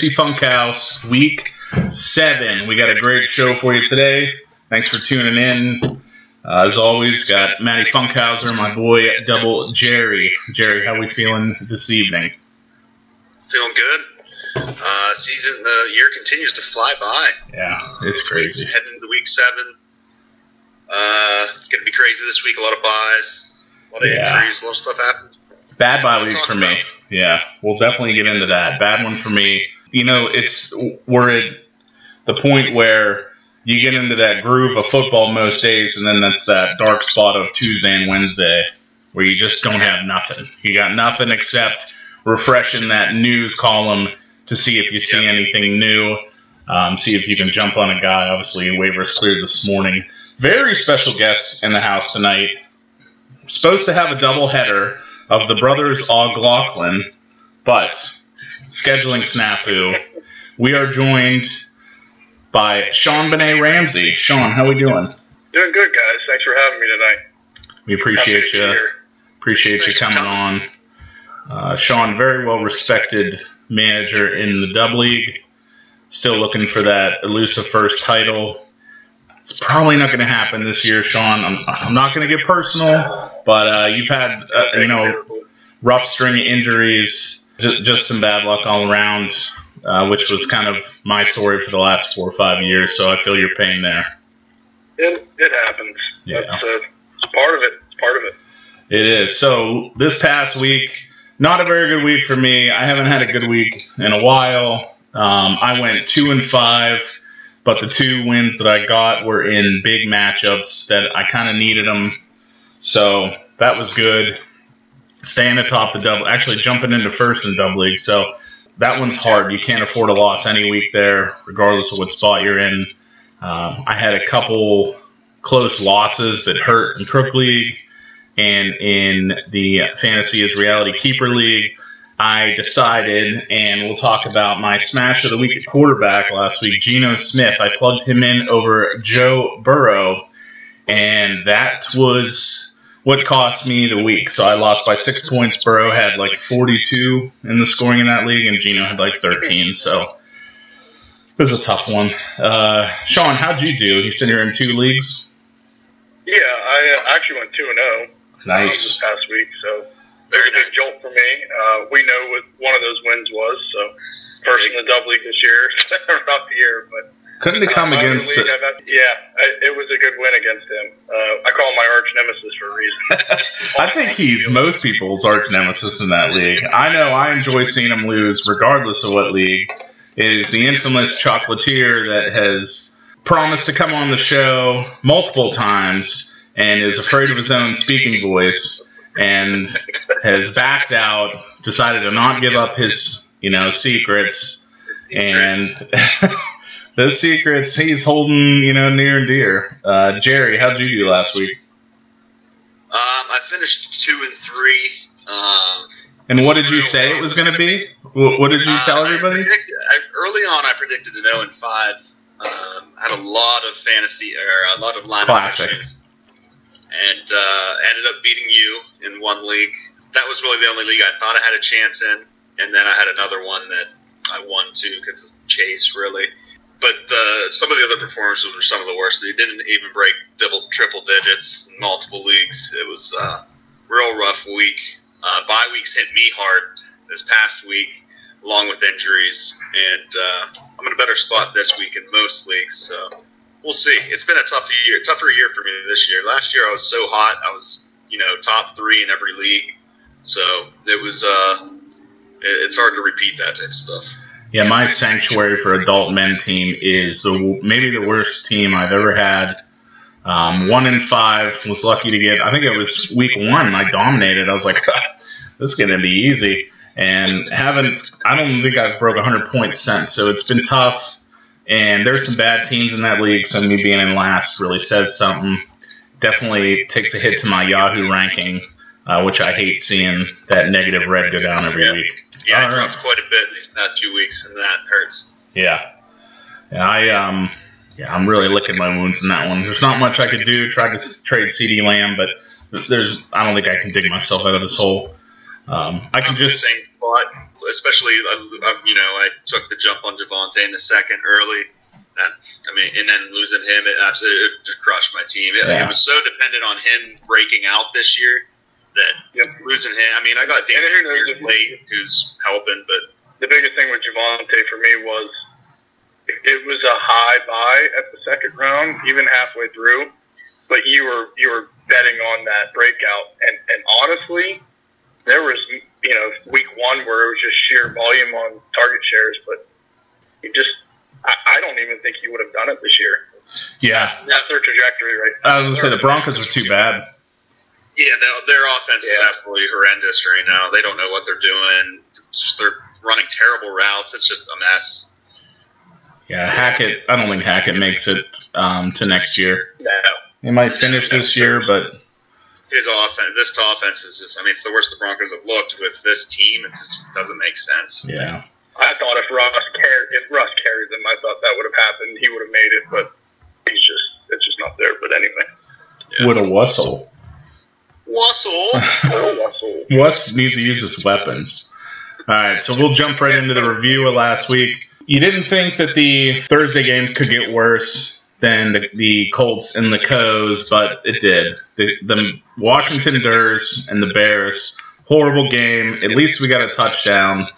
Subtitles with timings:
[0.00, 1.52] Fantasy Funkhaus, week
[1.90, 2.66] seven.
[2.66, 4.30] We got a great show for you today.
[4.70, 6.00] Thanks for tuning in.
[6.42, 10.32] Uh, as always, got Matty Funkhauser, my boy Double Jerry.
[10.54, 12.32] Jerry, how we feeling this evening?
[13.50, 14.00] Feeling good.
[14.56, 17.28] Uh, season, the year continues to fly by.
[17.52, 18.64] Yeah, it's crazy.
[18.72, 19.74] Heading into week seven.
[20.88, 22.56] Uh, it's gonna be crazy this week.
[22.56, 24.36] A lot of byes, a lot of Yeah.
[24.38, 25.36] injuries, a lot of stuff happened.
[25.76, 26.66] Bad bye week for me.
[26.66, 26.78] about.
[27.10, 28.78] Yeah, we'll definitely get into that.
[28.80, 29.66] Bad one for me.
[29.92, 30.74] You know, it's
[31.06, 31.52] we're at
[32.26, 33.30] the point where
[33.64, 37.36] you get into that groove of football most days, and then that's that dark spot
[37.36, 38.64] of Tuesday and Wednesday
[39.12, 40.48] where you just don't have nothing.
[40.62, 44.08] You got nothing except refreshing that news column
[44.46, 46.16] to see if you see anything new.
[46.68, 48.28] Um, see if you can jump on a guy.
[48.28, 50.04] Obviously, waivers cleared this morning.
[50.38, 52.50] Very special guests in the house tonight.
[53.48, 57.12] Supposed to have a double header of the brothers O'Glaughlin,
[57.64, 57.90] but
[58.70, 60.00] scheduling snafu.
[60.58, 61.46] We are joined
[62.52, 64.14] by Sean Benet Ramsey.
[64.16, 65.14] Sean, how are we doing?
[65.52, 66.20] Doing good, guys.
[66.28, 67.18] Thanks for having me tonight.
[67.86, 68.76] We appreciate you.
[69.38, 70.62] Appreciate you Thanks for coming on.
[71.48, 75.38] Uh, Sean, very well respected manager in the Dub League.
[76.08, 78.66] Still looking for that elusive first title.
[79.44, 81.44] It's probably not going to happen this year, Sean.
[81.44, 85.24] I'm, I'm not going to get personal, but uh, you've had, uh, you know,
[85.82, 89.30] rough string of injuries, just, just some bad luck all around,
[89.84, 92.96] uh, which was kind of my story for the last four or five years.
[92.96, 94.06] So I feel your pain there.
[94.98, 95.96] It, it happens.
[96.24, 96.40] Yeah.
[96.40, 96.78] That's, uh,
[97.22, 97.72] it's part of it.
[97.90, 98.34] It's part of it.
[98.90, 99.38] It is.
[99.38, 100.90] So this past week,
[101.38, 102.70] not a very good week for me.
[102.70, 104.96] I haven't had a good week in a while.
[105.14, 107.00] Um, I went two and five,
[107.64, 111.56] but the two wins that I got were in big matchups that I kind of
[111.56, 112.18] needed them.
[112.80, 114.38] So that was good.
[115.22, 117.98] Staying atop the double, actually jumping into first in double league.
[117.98, 118.34] So
[118.78, 119.52] that one's hard.
[119.52, 122.86] You can't afford a loss any week there, regardless of what spot you're in.
[123.40, 124.96] Um, I had a couple
[125.42, 127.78] close losses that hurt in Crook League
[128.36, 131.72] and in the Fantasy is Reality Keeper League.
[132.18, 136.80] I decided, and we'll talk about my smash of the week at quarterback last week,
[136.82, 137.54] Geno Smith.
[137.60, 140.28] I plugged him in over Joe Burrow,
[140.86, 142.69] and that was
[143.04, 144.30] what cost me the week.
[144.30, 145.62] So I lost by six points.
[145.64, 149.74] Burrow had like 42 in the scoring in that league, and Geno had like 13.
[149.74, 150.16] So
[151.26, 152.10] it was a tough one.
[152.38, 154.00] Uh, Sean, how'd you do?
[154.00, 155.32] You said you're in two leagues.
[156.26, 158.08] Yeah, I uh, actually went 2 and 0 um,
[158.38, 159.00] this Nice.
[159.00, 159.86] past week, so
[160.30, 161.28] very big jolt for me.
[161.50, 163.80] Uh, we know what one of those wins was, so
[164.44, 165.70] first in the Dub League this year.
[166.28, 168.28] Rough year, but Couldn't have come uh, against.
[168.36, 168.46] league
[168.86, 170.92] yeah, it was a good win against him.
[171.08, 173.38] Uh, I call him my arch nemesis for a reason.
[173.78, 176.62] I think he's most people's arch nemesis in that league.
[176.64, 179.70] I know I enjoy seeing him lose, regardless of what league.
[180.16, 186.36] It is the infamous chocolatier that has promised to come on the show multiple times
[186.56, 188.86] and is afraid of his own speaking voice
[189.16, 189.66] and
[190.22, 194.66] has backed out, decided to not give up his, you know, secrets,
[195.12, 195.58] and
[196.96, 199.78] those secrets he's holding, you know, near and dear.
[199.84, 201.56] Uh, Jerry, how'd you do last week?
[202.92, 202.96] Um,
[203.30, 204.90] I finished two and three.
[205.26, 205.88] Um,
[206.28, 207.86] And what did you say it was going to be?
[208.14, 209.42] What, did you uh, tell I everybody?
[209.44, 211.94] predicted- I- early on, I predicted an 0 and 5.
[212.40, 215.70] Um, had a lot of fantasy or a lot of lineup Classic.
[215.70, 216.04] issues,
[216.88, 219.70] and uh, ended up beating you in one league.
[220.14, 222.24] That was really the only league I thought I had a chance in,
[222.58, 223.86] and then I had another one that
[224.32, 226.24] I won too because of Chase, really.
[226.80, 229.22] But the, some of the other performances were some of the worst.
[229.22, 232.74] They didn't even break double, triple digits in multiple leagues.
[232.78, 233.46] It was a
[233.88, 234.78] real rough week.
[235.22, 236.62] Uh, bye weeks hit me hard
[237.10, 237.88] this past week,
[238.44, 242.76] along with injuries, and uh, I'm in a better spot this week in most leagues.
[242.76, 243.10] So
[243.62, 243.98] we'll see.
[244.08, 246.24] It's been a tough year, tougher year for me this year.
[246.24, 247.36] Last year I was so hot.
[247.46, 249.74] I was, you know, top three in every league.
[250.22, 250.40] So
[250.86, 251.22] it was.
[251.24, 251.68] Uh,
[252.42, 254.04] it- it's hard to repeat that type of stuff.
[254.52, 259.14] Yeah, my sanctuary for adult men team is the maybe the worst team I've ever
[259.14, 259.62] had.
[260.24, 262.40] Um, one in five was lucky to get.
[262.40, 263.74] I think it was week one.
[263.74, 264.48] I dominated.
[264.48, 264.84] I was like,
[265.58, 268.10] this is gonna be easy, and haven't.
[268.24, 270.12] I don't think I've broke 100 points since.
[270.12, 271.18] So it's been tough.
[271.68, 273.46] And there's some bad teams in that league.
[273.46, 275.62] So me being in last really says something.
[276.18, 278.60] Definitely takes a hit to my Yahoo ranking,
[279.10, 282.12] uh, which I hate seeing that negative red go down every week.
[282.46, 282.86] Yeah, I All right.
[282.86, 285.30] dropped quite a bit these past few weeks, and that hurts.
[285.54, 285.92] Yeah.
[286.70, 287.50] And I um
[287.98, 289.62] yeah, I'm really licking my wounds in that one.
[289.62, 290.70] There's not much I could do.
[290.70, 292.28] Tried to trade CeeDee Lamb, but
[292.88, 295.14] there's I don't think I can dig myself out of this hole.
[295.66, 297.26] Um, I can just same spot,
[297.68, 301.62] especially uh, you know I took the jump on Javonte in the second early.
[302.18, 302.32] And,
[302.70, 305.54] I mean, and then losing him, it absolutely it crushed my team.
[305.56, 305.84] It, Yeah.
[305.84, 308.42] it was so dependent on him breaking out this year
[308.96, 309.46] that Yep.
[309.64, 310.10] losing him.
[310.16, 313.90] I mean, I got And who knows if- late, who's helping, but the biggest thing
[313.90, 315.30] with Javonte for me was
[316.28, 320.12] it, it was a high buy at the second round, even halfway through.
[320.68, 324.62] But you were you were betting on that breakout, and and honestly,
[325.24, 325.58] there was
[326.02, 329.66] you know week one where it was just sheer volume on target shares, but
[330.42, 330.70] you just
[331.24, 333.26] I, I don't even think he would have done it this year.
[333.80, 334.22] yeah.
[334.28, 335.32] That's their trajectory, right?
[335.44, 337.02] I was gonna say the Broncos are too bad.
[338.00, 339.28] Yeah, their, their offense is Yeah.
[339.36, 340.70] absolutely horrendous right now.
[340.72, 342.00] They don't know what they're doing.
[342.32, 344.14] Just- They're running terrible routes.
[344.14, 345.12] It's just a mess.
[346.28, 347.04] Yeah, Hackett.
[347.08, 349.74] I don't think Hackett makes it um, to next year.
[349.80, 349.90] No.
[350.42, 352.00] He might finish this year, but
[352.70, 354.38] His offense, this offense is just.
[354.38, 356.64] I mean, it's the worst the Broncos have looked with this team.
[356.64, 358.06] It just doesn't make sense.
[358.08, 358.44] yeah,
[358.78, 362.18] I thought if Russ car- if Russ carried them, I thought that would have happened.
[362.20, 363.12] He would have made it, but
[363.68, 364.94] he's just it's just not there.
[365.02, 365.46] But anyway,
[366.20, 366.26] Yeah.
[366.28, 366.46] with a
[368.14, 368.70] Russell.
[369.90, 371.70] Wuss needs to use his weapons.
[372.28, 374.76] All right, so we'll jump right into the review of last week.
[375.06, 379.92] You didn't think that the Thursday games could get worse than the, the Colts and
[379.92, 381.56] the Coes, but it did.
[381.76, 384.76] The, the Washington Durs and the Bears,
[385.06, 385.94] horrible game.
[386.02, 387.48] At least we got a touchdown,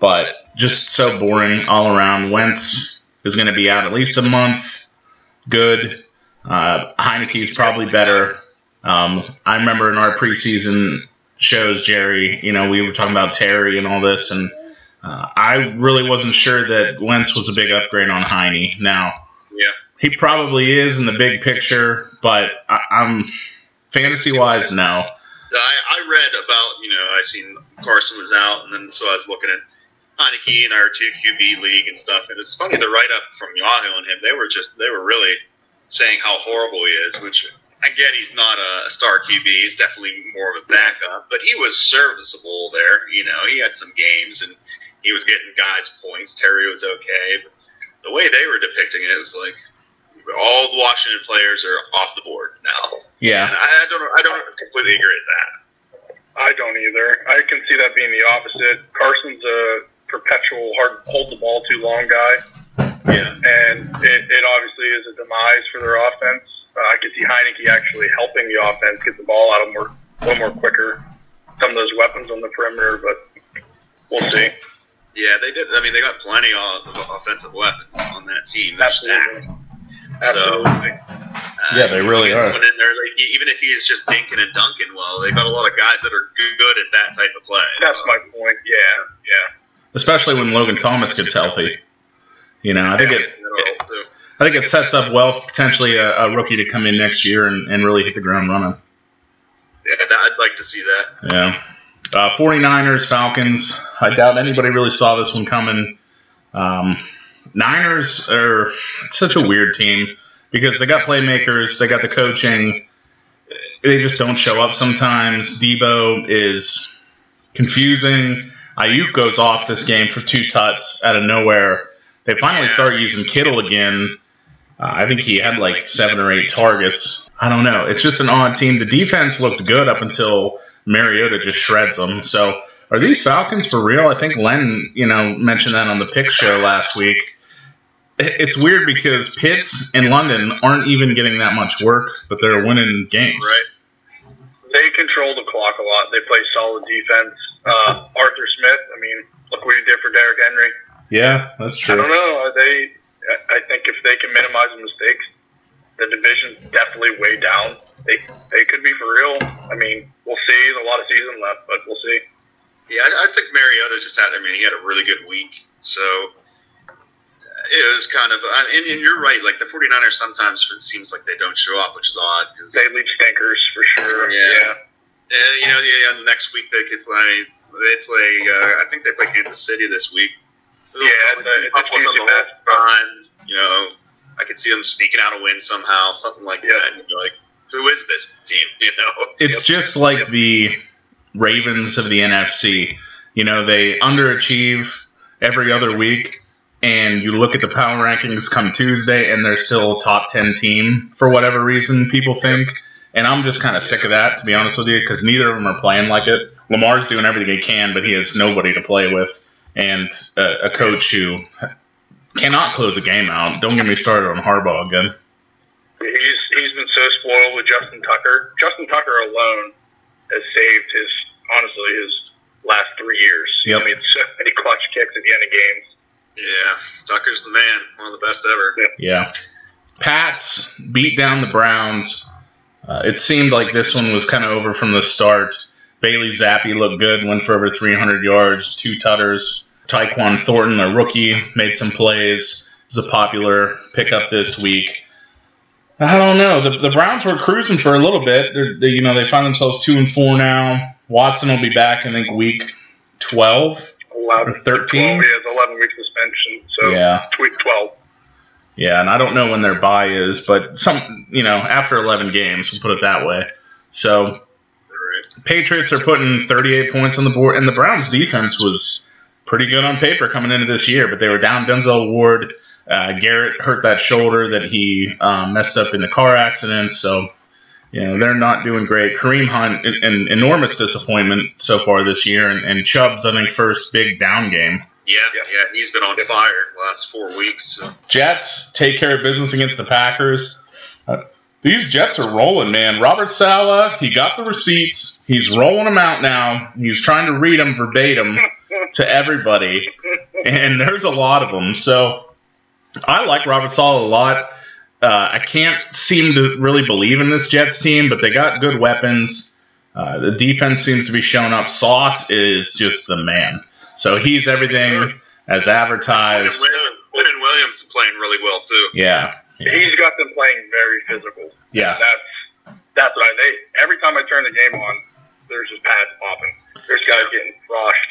[0.00, 0.26] but
[0.56, 2.30] just so boring all around.
[2.30, 4.86] Wentz is going to be out at least a month.
[5.48, 6.04] Good.
[6.44, 6.92] Uh,
[7.34, 8.38] is probably better.
[8.82, 11.00] Um, I remember in our preseason
[11.36, 14.50] shows, Jerry, you know, we were talking about Terry and all this, and
[15.02, 18.76] uh, I really wasn't sure that Wentz was a big upgrade on Heine.
[18.80, 19.12] Now,
[19.52, 19.70] Yeah.
[19.98, 23.30] he probably is in the big picture, but I, I'm
[23.92, 24.82] fantasy wise, no.
[24.82, 29.12] I, I read about, you know, I seen Carson was out, and then so I
[29.14, 29.58] was looking at
[30.22, 32.26] Heinicke and our two QB league and stuff.
[32.28, 34.18] And it's funny the write up from Yahoo and him.
[34.22, 35.34] They were just they were really
[35.88, 37.48] saying how horrible he is, which
[37.82, 39.44] I get he's not a star QB.
[39.44, 43.08] He's definitely more of a backup, but he was serviceable there.
[43.08, 44.52] You know, he had some games and
[45.02, 46.34] he was getting guys points.
[46.36, 47.52] Terry was okay, but
[48.04, 49.56] the way they were depicting it, it was like
[50.36, 53.00] all the Washington players are off the board now.
[53.00, 55.50] And Yeah, I don't I don't completely agree with that.
[56.36, 57.24] I don't either.
[57.28, 58.84] I can see that being the opposite.
[58.92, 62.32] Carson's a perpetual hard hold the ball too long guy,
[63.08, 63.34] Yeah.
[63.40, 66.44] and it, it obviously is a demise for their offense.
[66.76, 69.90] Uh, I could see Heinicke actually helping the offense get the ball out of more
[70.20, 71.02] a little more quicker.
[71.60, 73.62] Some of those weapons on the perimeter, but
[74.10, 74.48] we'll see.
[75.16, 75.66] Yeah, they did.
[75.74, 78.76] I mean, they got plenty of of offensive weapons on that team.
[78.76, 79.42] They're Absolutely.
[79.42, 79.60] stacked.
[80.22, 80.90] Absolutely.
[80.90, 82.50] Uh, Yeah, they really are.
[82.50, 85.48] Going in there, like, even if he's just dinking and dunking well, they got a
[85.50, 87.64] lot of guys that are good good at that type of play.
[87.80, 88.56] That's my point.
[88.64, 89.56] Yeah, yeah.
[89.94, 91.78] especially when Logan Thomas gets healthy.
[92.62, 93.20] You know, I think it.
[93.38, 93.94] Yeah, so-
[94.40, 97.26] I think it sets up well for potentially a, a rookie to come in next
[97.26, 98.74] year and, and really hit the ground running.
[99.86, 101.30] yeah, I'd like to see that.
[101.30, 101.62] Yeah.
[102.12, 103.78] Uh, 49ers, Falcons.
[104.00, 105.98] I doubt anybody really saw this one coming.
[106.54, 106.96] Um,
[107.54, 108.72] Niners are
[109.10, 110.06] such a weird team
[110.50, 112.86] because they got playmakers, they got the coaching.
[113.82, 115.60] They just don't show up sometimes.
[115.60, 116.98] Deebo is
[117.54, 118.50] confusing.
[118.78, 121.88] Aiyuk goes off this game for two tuts out of nowhere.
[122.24, 124.16] They finally start using Kittle again.
[124.80, 127.28] Uh, I think he had like seven or eight targets.
[127.40, 127.86] I don't know.
[127.86, 128.78] It's just an odd team.
[128.78, 132.22] The defense looked good up until Mariota just shreds them.
[132.22, 132.60] So
[132.90, 134.08] are these Falcons for real?
[134.08, 137.18] I think Len, you know, mentioned that on the pick show last week.
[138.18, 143.08] It's weird because Pitts and London aren't even getting that much work, but they're winning
[143.10, 143.42] games.
[143.42, 144.32] Right?
[144.72, 146.12] They control the clock a lot.
[146.12, 147.34] They play solid defense.
[147.64, 148.80] Uh, Arthur Smith.
[148.96, 150.70] I mean, look what he did for Derrick Henry.
[151.10, 151.94] Yeah, that's true.
[151.94, 152.38] I don't know.
[152.38, 152.92] Are They,
[153.50, 155.24] I- think if they can minimize the mistakes,
[155.98, 157.76] the division's definitely way down.
[158.08, 158.16] They,
[158.50, 159.36] they could be for real.
[159.70, 160.58] I mean, we'll see.
[160.66, 162.18] There's a lot of season left, but we'll see.
[162.88, 164.32] Yeah, I, I think Mariota just had.
[164.34, 165.52] I mean, he had a really good week,
[165.84, 166.02] so
[166.88, 166.94] uh,
[167.70, 168.40] it was kind of.
[168.42, 169.38] uh, And, and you're right.
[169.44, 172.72] Like the 49ers sometimes it seems like they don't show up, which is odd because
[172.72, 174.30] They leave stinkers for sure.
[174.30, 174.40] Yeah.
[174.58, 174.72] yeah.
[175.30, 177.46] Uh, you know, yeah, and next week they could play.
[177.70, 178.30] They play.
[178.50, 180.32] Uh, I think they play Kansas City this week.
[180.92, 183.10] They'll Yeah, it's it's a up with them juicy the whole time.
[183.50, 183.88] You know,
[184.38, 186.70] I could see them sneaking out a win somehow, something like Yeah.
[186.70, 186.98] that.
[186.98, 187.32] And you're like,
[187.72, 188.58] who is this team?
[188.80, 190.76] You know, It's just like the
[191.34, 192.96] Ravens of the NFC.
[193.34, 194.88] You know, they underachieve
[195.42, 196.40] every other week,
[196.82, 200.54] and you look at the power rankings come Tuesday, and they're still a top 10
[200.54, 202.68] team for whatever reason people think.
[203.14, 205.50] And I'm just kind of sick of that, to be honest with you, because neither
[205.50, 206.52] of them are playing like it.
[206.70, 209.30] Lamar's doing everything he can, but he has nobody to play with,
[209.74, 211.40] and a, a coach who
[212.36, 213.60] cannot close a game out.
[213.60, 215.14] Don't get me started on Harbaugh again.
[216.00, 218.54] He's he's been so spoiled with Justin Tucker.
[218.60, 219.72] Justin Tucker alone
[220.32, 221.10] has saved his
[221.56, 222.12] honestly his
[222.64, 223.50] last three years.
[223.66, 223.82] Yep.
[223.82, 225.86] I mean, so many clutch kicks at the end of games.
[226.36, 226.72] Yeah,
[227.06, 228.74] Tucker's the man, one of the best ever.
[228.98, 229.32] Yeah.
[229.98, 232.24] Pats beat down the Browns.
[232.88, 235.54] Uh, it seemed like this one was kind of over from the start.
[236.00, 239.64] Bailey Zappe looked good, went for over 300 yards, two tutters.
[239.90, 242.66] Tyquan Thornton, a rookie, made some plays.
[242.94, 245.04] Was a popular pickup this week.
[246.00, 246.60] I don't know.
[246.62, 248.52] The, the Browns were cruising for a little bit.
[248.54, 250.94] They're, you know, they find themselves two and four now.
[251.08, 252.62] Watson will be back, I think, week
[253.20, 253.78] 12
[254.16, 254.64] Allowed or 13.
[254.64, 257.26] 12, he has 11 week suspension, so Yeah.
[257.36, 257.90] tweet 12.
[258.76, 262.32] Yeah, and I don't know when their buy is, but some, you know, after 11
[262.32, 263.46] games, we'll put it that way.
[263.90, 264.40] So.
[265.44, 269.02] Patriots are putting 38 points on the board, and the Browns' defense was
[269.50, 272.54] pretty good on paper coming into this year, but they were down Denzel Ward.
[272.88, 277.28] Uh, Garrett hurt that shoulder that he um, messed up in the car accident, so,
[277.90, 279.18] you know, they're not doing great.
[279.18, 283.50] Kareem Hunt, an, an enormous disappointment so far this year, and, and Chubb's, I think,
[283.50, 284.84] first big down game.
[285.04, 285.42] Yeah, Yeah.
[285.52, 287.76] yeah, he's been on fire the last four weeks.
[287.76, 287.92] So.
[288.08, 290.56] Jets take care of business against the Packers.
[291.08, 291.22] Uh,
[291.62, 293.00] these Jets are rolling, man.
[293.00, 295.18] Robert Saleh, he got the receipts.
[295.26, 296.72] He's rolling them out now.
[296.76, 298.38] He's trying to read them verbatim
[298.94, 299.86] to everybody,
[300.44, 301.74] and there's a lot of them.
[301.74, 302.30] So
[303.04, 304.50] I like Robert Saleh a lot.
[305.02, 308.78] Uh, I can't seem to really believe in this Jets team, but they got good
[308.78, 309.50] weapons.
[309.94, 311.68] Uh, the defense seems to be showing up.
[311.68, 313.64] Sauce is just the man.
[313.96, 316.58] So he's everything as advertised.
[316.58, 318.88] Quinn Williams playing really well too.
[318.94, 319.34] Yeah.
[319.58, 319.72] Yeah.
[319.72, 321.50] He's got them playing very physical.
[321.72, 321.98] Yeah.
[321.98, 324.94] That's that's what I they every time I turn the game on,
[325.48, 326.54] there's just pads popping.
[326.86, 328.10] There's guys getting crushed.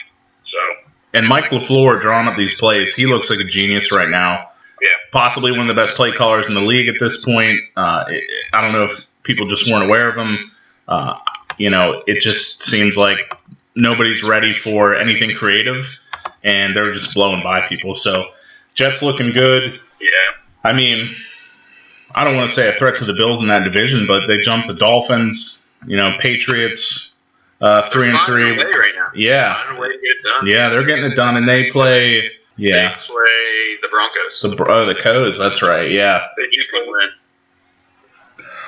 [0.51, 4.50] So And Mike LaFleur drawing up these plays, he looks like a genius right now.
[4.82, 4.88] Yeah.
[5.12, 7.60] Possibly one of the best play callers in the league at this point.
[7.75, 8.06] Uh,
[8.53, 10.51] I don't know if people just weren't aware of him.
[10.88, 11.15] Uh,
[11.58, 13.18] you know, it just seems like
[13.75, 15.86] nobody's ready for anything creative,
[16.44, 17.96] and they're just blowing by people.
[17.96, 18.29] So,
[18.75, 19.79] Jets looking good.
[20.00, 20.10] yeah.
[20.63, 21.15] I mean,
[22.15, 24.39] I don't want to say a threat to the Bills in that division, but they
[24.41, 25.60] jumped the Dolphins.
[25.86, 27.09] You know, Patriots,
[27.62, 28.51] uh, three and three.
[28.51, 29.10] right now.
[29.16, 30.48] Yeah, Finding a get it done.
[30.48, 32.30] yeah, they're getting it done, and they play.
[32.58, 34.42] Yeah, They play the Broncos.
[34.42, 35.38] the oh, the Coes.
[35.38, 35.89] That's right.
[35.92, 37.10] Yeah, They Easy win.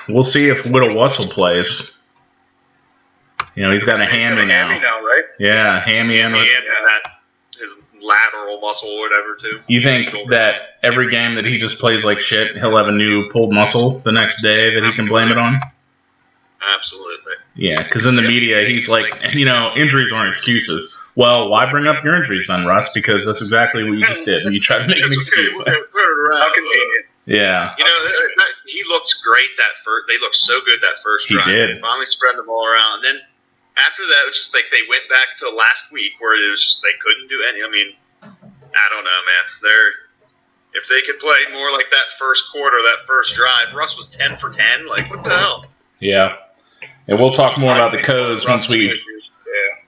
[0.10, 1.92] we'll see if Whittle Wussel plays.
[3.56, 4.70] You know, he's got a hammy now.
[4.70, 5.24] Hammy now, right?
[5.40, 6.34] Yeah, hammy and.
[6.34, 7.12] And that
[7.60, 9.60] his lateral muscle or whatever too.
[9.68, 13.30] You think that every game that he just plays like shit, he'll have a new
[13.30, 15.60] pulled muscle the next day that he can blame it on?
[16.78, 17.34] Absolutely.
[17.56, 20.98] Yeah, because in the media, he's like, you know, injuries aren't excuses.
[21.16, 22.90] Well, why bring up your injuries then, Russ?
[22.94, 24.46] Because that's exactly what you just did.
[24.54, 25.42] You try to make an It's okay.
[25.48, 25.54] excuse.
[25.56, 26.42] We'll get- put it around.
[26.42, 27.06] How convenient.
[27.26, 30.08] Yeah, You know, that- that- he looked great that first.
[30.08, 31.46] They looked so good that first He drive.
[31.48, 31.78] did.
[31.78, 33.04] They finally spread the ball around.
[33.06, 33.22] And then
[33.78, 36.64] after that, it was just like they went back to last week where it was
[36.64, 37.64] just they couldn't do any.
[37.64, 39.44] I mean, I don't know, man.
[39.64, 39.94] They're
[40.74, 43.74] if they could play more like that first quarter, that first drive.
[43.76, 44.88] Russ was ten for ten.
[44.88, 45.66] Like what the hell?
[46.00, 46.36] yeah.
[47.08, 48.92] And we'll talk more about the Codes once we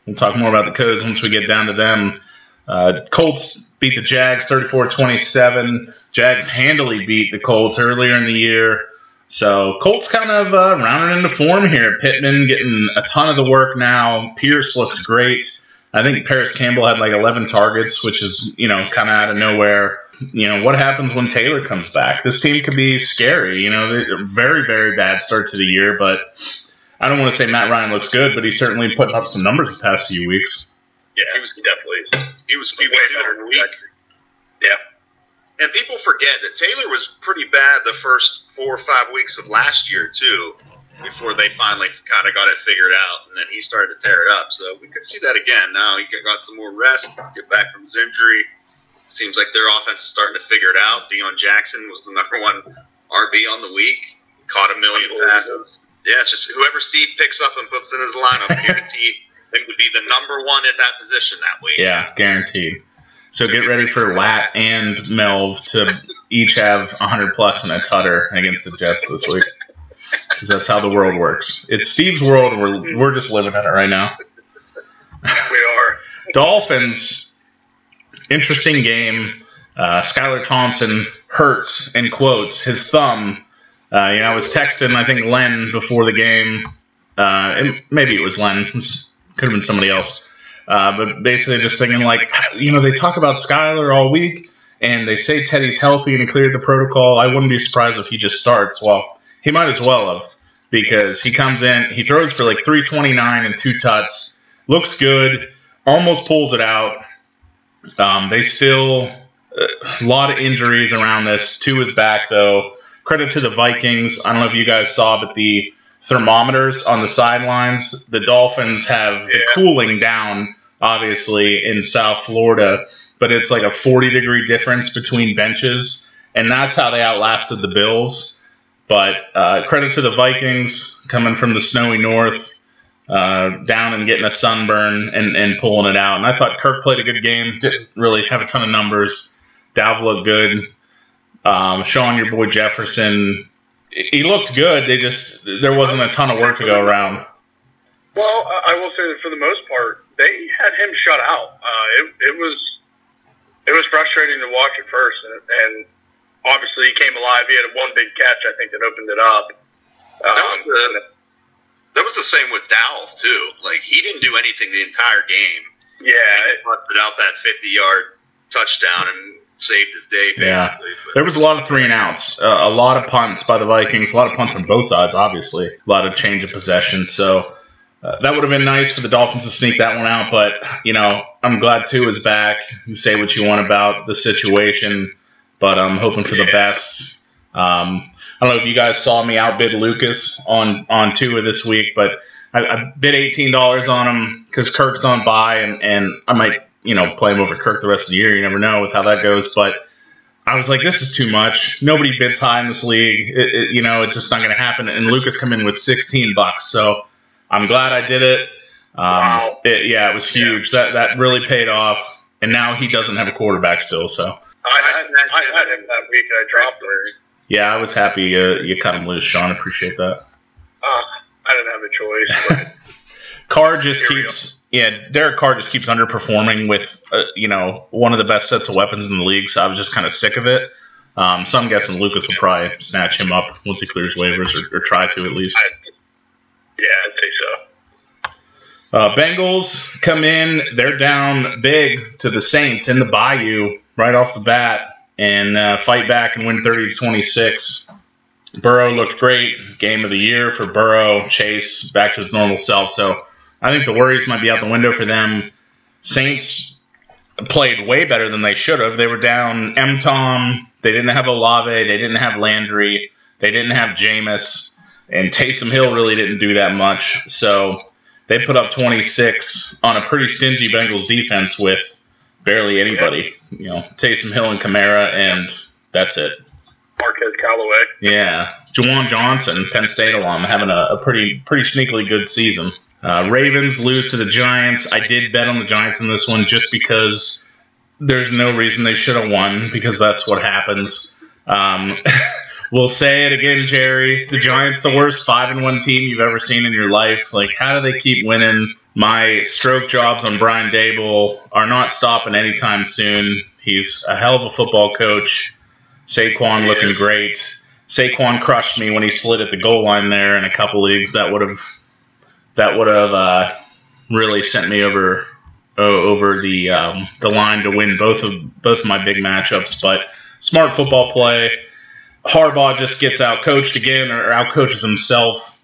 [0.06, 2.20] We'll talk more about the Codes once we get down to them.
[2.68, 5.94] Uh, Colts beat the Jags 34-27.
[6.12, 8.88] Jags handily beat the Colts earlier in the year.
[9.30, 11.98] So Colts kind of uh, rounding into form here.
[12.00, 14.34] Pittman getting a ton of the work now.
[14.36, 15.46] Pierce looks great.
[15.94, 19.30] I think Parris Campbell had like 11 targets, which is, you know, kind of out
[19.30, 20.00] of nowhere.
[20.34, 22.24] You know, what happens when Taylor comes back?
[22.24, 23.62] This team could be scary.
[23.62, 26.20] You know, very, very bad start to the year, but
[27.04, 29.44] I don't want to say Matt Ryan looks good, but he's certainly putting up some
[29.44, 30.68] numbers the past few weeks.
[31.18, 32.32] Yeah, He was- definitely.
[32.48, 33.60] He was Way QB better than week.
[34.62, 34.70] Yeah.
[35.60, 39.48] And people forget that Taylor was pretty bad the first four or five weeks of
[39.48, 40.56] last year too,
[41.04, 44.24] before they finally kind of got it figured out, and then he started to tear
[44.24, 44.54] it up.
[44.54, 45.74] So we could see that again.
[45.74, 48.46] Now he got some more rest, get back from his injury.
[49.10, 51.12] Seems like their offense is starting to figure it out.
[51.12, 52.64] Deon Jackson was the number one
[53.12, 54.00] RB on the week,
[54.48, 55.86] caught a million passes.
[56.06, 59.16] Yeah, it's just whoever Steve picks up and puts in his lineup, guaranteed
[59.54, 61.76] they would be the number one at that position that week.
[61.78, 62.82] Yeah, guaranteed.
[63.32, 68.66] So get ready for Lat and Melv to each have 100 and a tutter against
[68.66, 69.44] the Jets this week.
[70.30, 71.66] Because that's how the world works.
[71.70, 74.16] It's Steve's world, and we're, we're just living in it right now.
[75.24, 75.98] We are.
[76.34, 77.32] Dolphins,
[78.30, 79.44] interesting game.
[79.78, 83.44] uh, Skylar Thompson hurts in quotes his thumb.
[83.94, 86.64] Uh, you know, I was texting I think Len before the game.
[87.18, 88.58] Uh, maybe it was Len.
[88.58, 90.22] It was, could have been somebody else.
[90.68, 94.50] Uh, but basically, just thinking like, you know, they talk about Skylar all week,
[94.82, 97.18] and they say Teddy's healthy and he cleared the protocol.
[97.20, 98.82] I wouldn't be surprised if he just starts.
[98.82, 100.30] Well, he might as well have
[100.70, 104.34] because he comes in, he throws for like 329 and two tuts,
[104.68, 105.50] looks good,
[105.86, 107.06] almost pulls it out.
[107.98, 109.14] Um, they still
[109.56, 112.76] a lot of injuries around this to his back though.
[113.04, 114.20] Credit to the Vikings.
[114.26, 118.86] I don't know if you guys saw, but the thermometers on the sidelines, the Dolphins
[118.88, 122.86] have the cooling down obviously in South Florida,
[123.18, 127.70] but it's like a 40 degree difference between benches, and that's how they outlasted the
[127.70, 128.40] Bills.
[128.90, 132.52] But uh, credit to the Vikings coming from the snowy north,
[133.08, 136.18] uh, down and getting a sunburn and, and pulling it out.
[136.18, 137.60] And I thought Kirk played a good game.
[137.60, 139.32] Didn't really have a ton of numbers.
[139.76, 140.68] Dalv looked good.
[141.46, 143.50] Um, Sean, your boy Jefferson,
[143.92, 144.88] he looked good.
[144.88, 147.26] They just there wasn't a ton of work to go around.
[148.16, 151.58] Well, I will say that for the most part, they had him shut out.
[151.60, 152.56] Uh, it, it was
[153.68, 155.74] it was frustrating to watch at first, and, and
[156.46, 157.48] obviously he came alive.
[157.48, 159.46] He had one big catch, I think, that opened it up.
[160.24, 160.84] Um, that, was the,
[161.96, 163.42] that was the same with Dalv too.
[163.64, 165.64] Like he didn't do anything the entire game.
[166.00, 168.20] Yeah, he busted out that fifty-yard
[168.50, 169.33] touchdown and
[169.68, 170.32] saved his day.
[170.38, 170.48] Basically.
[170.48, 170.78] Yeah,
[171.16, 173.66] there was a lot of three and outs, uh, a lot of punts by the
[173.66, 175.14] Vikings, a lot of punts on both sides.
[175.14, 177.06] Obviously, a lot of change of possession.
[177.06, 177.54] So.
[178.04, 180.56] Uh, that would have been nice for the Dolphins to sneak that one out, but
[180.84, 182.58] you know I'm glad Tua is back.
[182.86, 185.10] You say what you want about the situation,
[185.60, 187.18] but I'm hoping for the best.
[187.54, 191.66] Um, I don't know if you guys saw me outbid Lucas on on Tua this
[191.66, 192.20] week, but
[192.54, 196.62] I, I bid eighteen dollars on him because Kirk's on buy, and and I might
[196.84, 198.36] you know, play him over Kirk the rest of the year.
[198.36, 199.54] You never know with how that goes.
[199.54, 199.76] But
[200.46, 201.82] I was like, this is too much.
[201.82, 203.30] Nobody bids high in this league.
[203.30, 204.88] It, it, you know, it's just not going to happen.
[204.90, 206.72] And Lucas come in with 16 bucks.
[206.72, 207.06] So
[207.50, 208.50] I'm glad I did it.
[208.96, 209.58] Um, wow.
[209.64, 210.72] It, yeah, it was huge.
[210.74, 210.84] Yeah.
[210.84, 212.00] That that really paid off.
[212.42, 214.08] And now he doesn't have a quarterback still.
[214.08, 216.26] So I, I, I had him that week.
[216.32, 217.20] I dropped him.
[217.48, 219.52] Yeah, I was happy uh, you cut him loose, Sean.
[219.52, 220.26] Appreciate that.
[220.82, 220.86] Uh,
[221.46, 222.74] I didn't have a choice.
[223.50, 228.18] Carr just keeps yeah, Derek Carr just keeps underperforming with uh, you know one of
[228.18, 229.48] the best sets of weapons in the league.
[229.50, 230.72] So I was just kind of sick of it.
[231.16, 234.78] Um, so I'm guessing Lucas will probably snatch him up once he clears waivers, or,
[234.78, 235.56] or try to at least.
[236.80, 238.98] Yeah, I'd say so.
[238.98, 244.34] Uh, Bengals come in, they're down big to the Saints in the Bayou right off
[244.34, 247.86] the bat, and uh, fight back and win 30 to 26.
[248.56, 251.28] Burrow looked great, game of the year for Burrow.
[251.28, 252.90] Chase back to his normal self.
[252.90, 253.24] So
[253.64, 255.50] I think the worries might be out the window for them.
[256.02, 256.76] Saints
[257.50, 258.98] played way better than they should have.
[258.98, 260.00] They were down M.
[260.00, 260.68] Tom.
[260.82, 261.72] They didn't have Olave.
[261.72, 263.10] They didn't have Landry.
[263.40, 264.72] They didn't have Jameis.
[265.10, 267.24] And Taysom Hill really didn't do that much.
[267.28, 267.84] So
[268.28, 271.80] they put up 26 on a pretty stingy Bengals defense with
[272.44, 273.34] barely anybody.
[273.52, 275.50] You know, Taysom Hill and Kamara, and
[275.94, 276.34] that's it.
[277.00, 277.78] Marquez Callaway.
[278.02, 282.72] Yeah, Juwan Johnson, Penn State alum, having a, a pretty pretty sneakily good season.
[283.04, 284.92] Uh, Ravens lose to the Giants.
[284.94, 287.44] I did bet on the Giants in this one just because
[288.00, 291.14] there's no reason they should have won because that's what happens.
[291.46, 291.98] Um,
[292.72, 294.26] we'll say it again, Jerry.
[294.26, 297.34] The Giants, the worst five and one team you've ever seen in your life.
[297.34, 298.74] Like, how do they keep winning?
[298.96, 303.44] My stroke jobs on Brian Daboll are not stopping anytime soon.
[303.62, 305.54] He's a hell of a football coach.
[306.06, 307.40] Saquon looking great.
[307.90, 311.14] Saquon crushed me when he slid at the goal line there in a couple leagues.
[311.14, 311.60] That would have
[312.56, 313.56] that would have uh,
[314.10, 315.28] really sent me over
[315.78, 319.82] over the um, the line to win both of both my big matchups.
[319.82, 320.02] But
[320.40, 321.52] smart football play.
[322.26, 325.60] Harbaugh just gets out coached again or out coaches himself.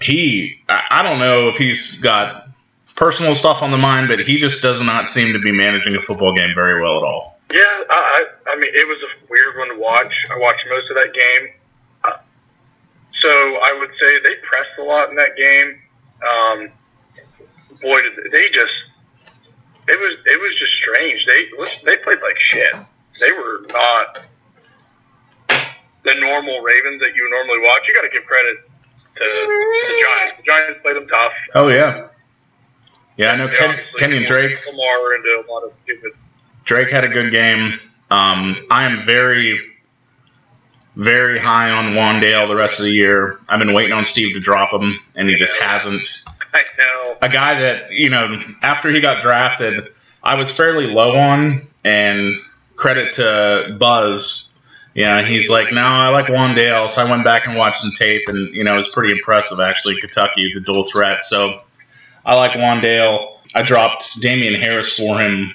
[0.00, 2.48] He, I don't know if he's got
[2.94, 6.00] personal stuff on the mind, but he just does not seem to be managing a
[6.00, 7.38] football game very well at all.
[7.50, 7.60] Yeah,
[7.90, 10.12] I, I mean, it was a weird one to watch.
[10.30, 11.54] I watched most of that game.
[12.04, 12.18] Uh,
[13.20, 15.80] so I would say they pressed a lot in that game
[16.22, 16.70] um,
[17.80, 18.76] boy, did they just
[19.88, 21.20] it was it was just strange.
[21.26, 21.40] They
[21.84, 22.74] they played like shit.
[23.20, 24.22] They were not
[25.48, 27.82] the normal Ravens that you normally watch.
[27.86, 28.56] You got to give credit
[29.16, 30.34] to the Giants.
[30.38, 31.32] The Giants played them tough.
[31.54, 32.08] Oh yeah,
[33.16, 33.32] yeah.
[33.32, 34.56] I know Ken, Kenyon Drake.
[34.66, 36.12] Lamar into a lot of stupid.
[36.64, 37.80] Drake had a good game.
[38.10, 39.71] Um, I am very
[40.96, 43.38] very high on Wan'Dale the rest of the year.
[43.48, 46.06] I've been waiting on Steve to drop him, and he just hasn't.
[46.54, 47.16] I know.
[47.22, 49.88] A guy that, you know, after he got drafted,
[50.22, 52.36] I was fairly low on, and
[52.76, 54.50] credit to Buzz.
[54.94, 56.90] Yeah, he's like, no, I like Wan'Dale.
[56.90, 59.58] So I went back and watched some tape, and you know, it was pretty impressive
[59.60, 59.98] actually.
[60.00, 61.24] Kentucky, the dual threat.
[61.24, 61.62] So
[62.26, 63.38] I like Wan'Dale.
[63.54, 65.54] I dropped Damien Harris for him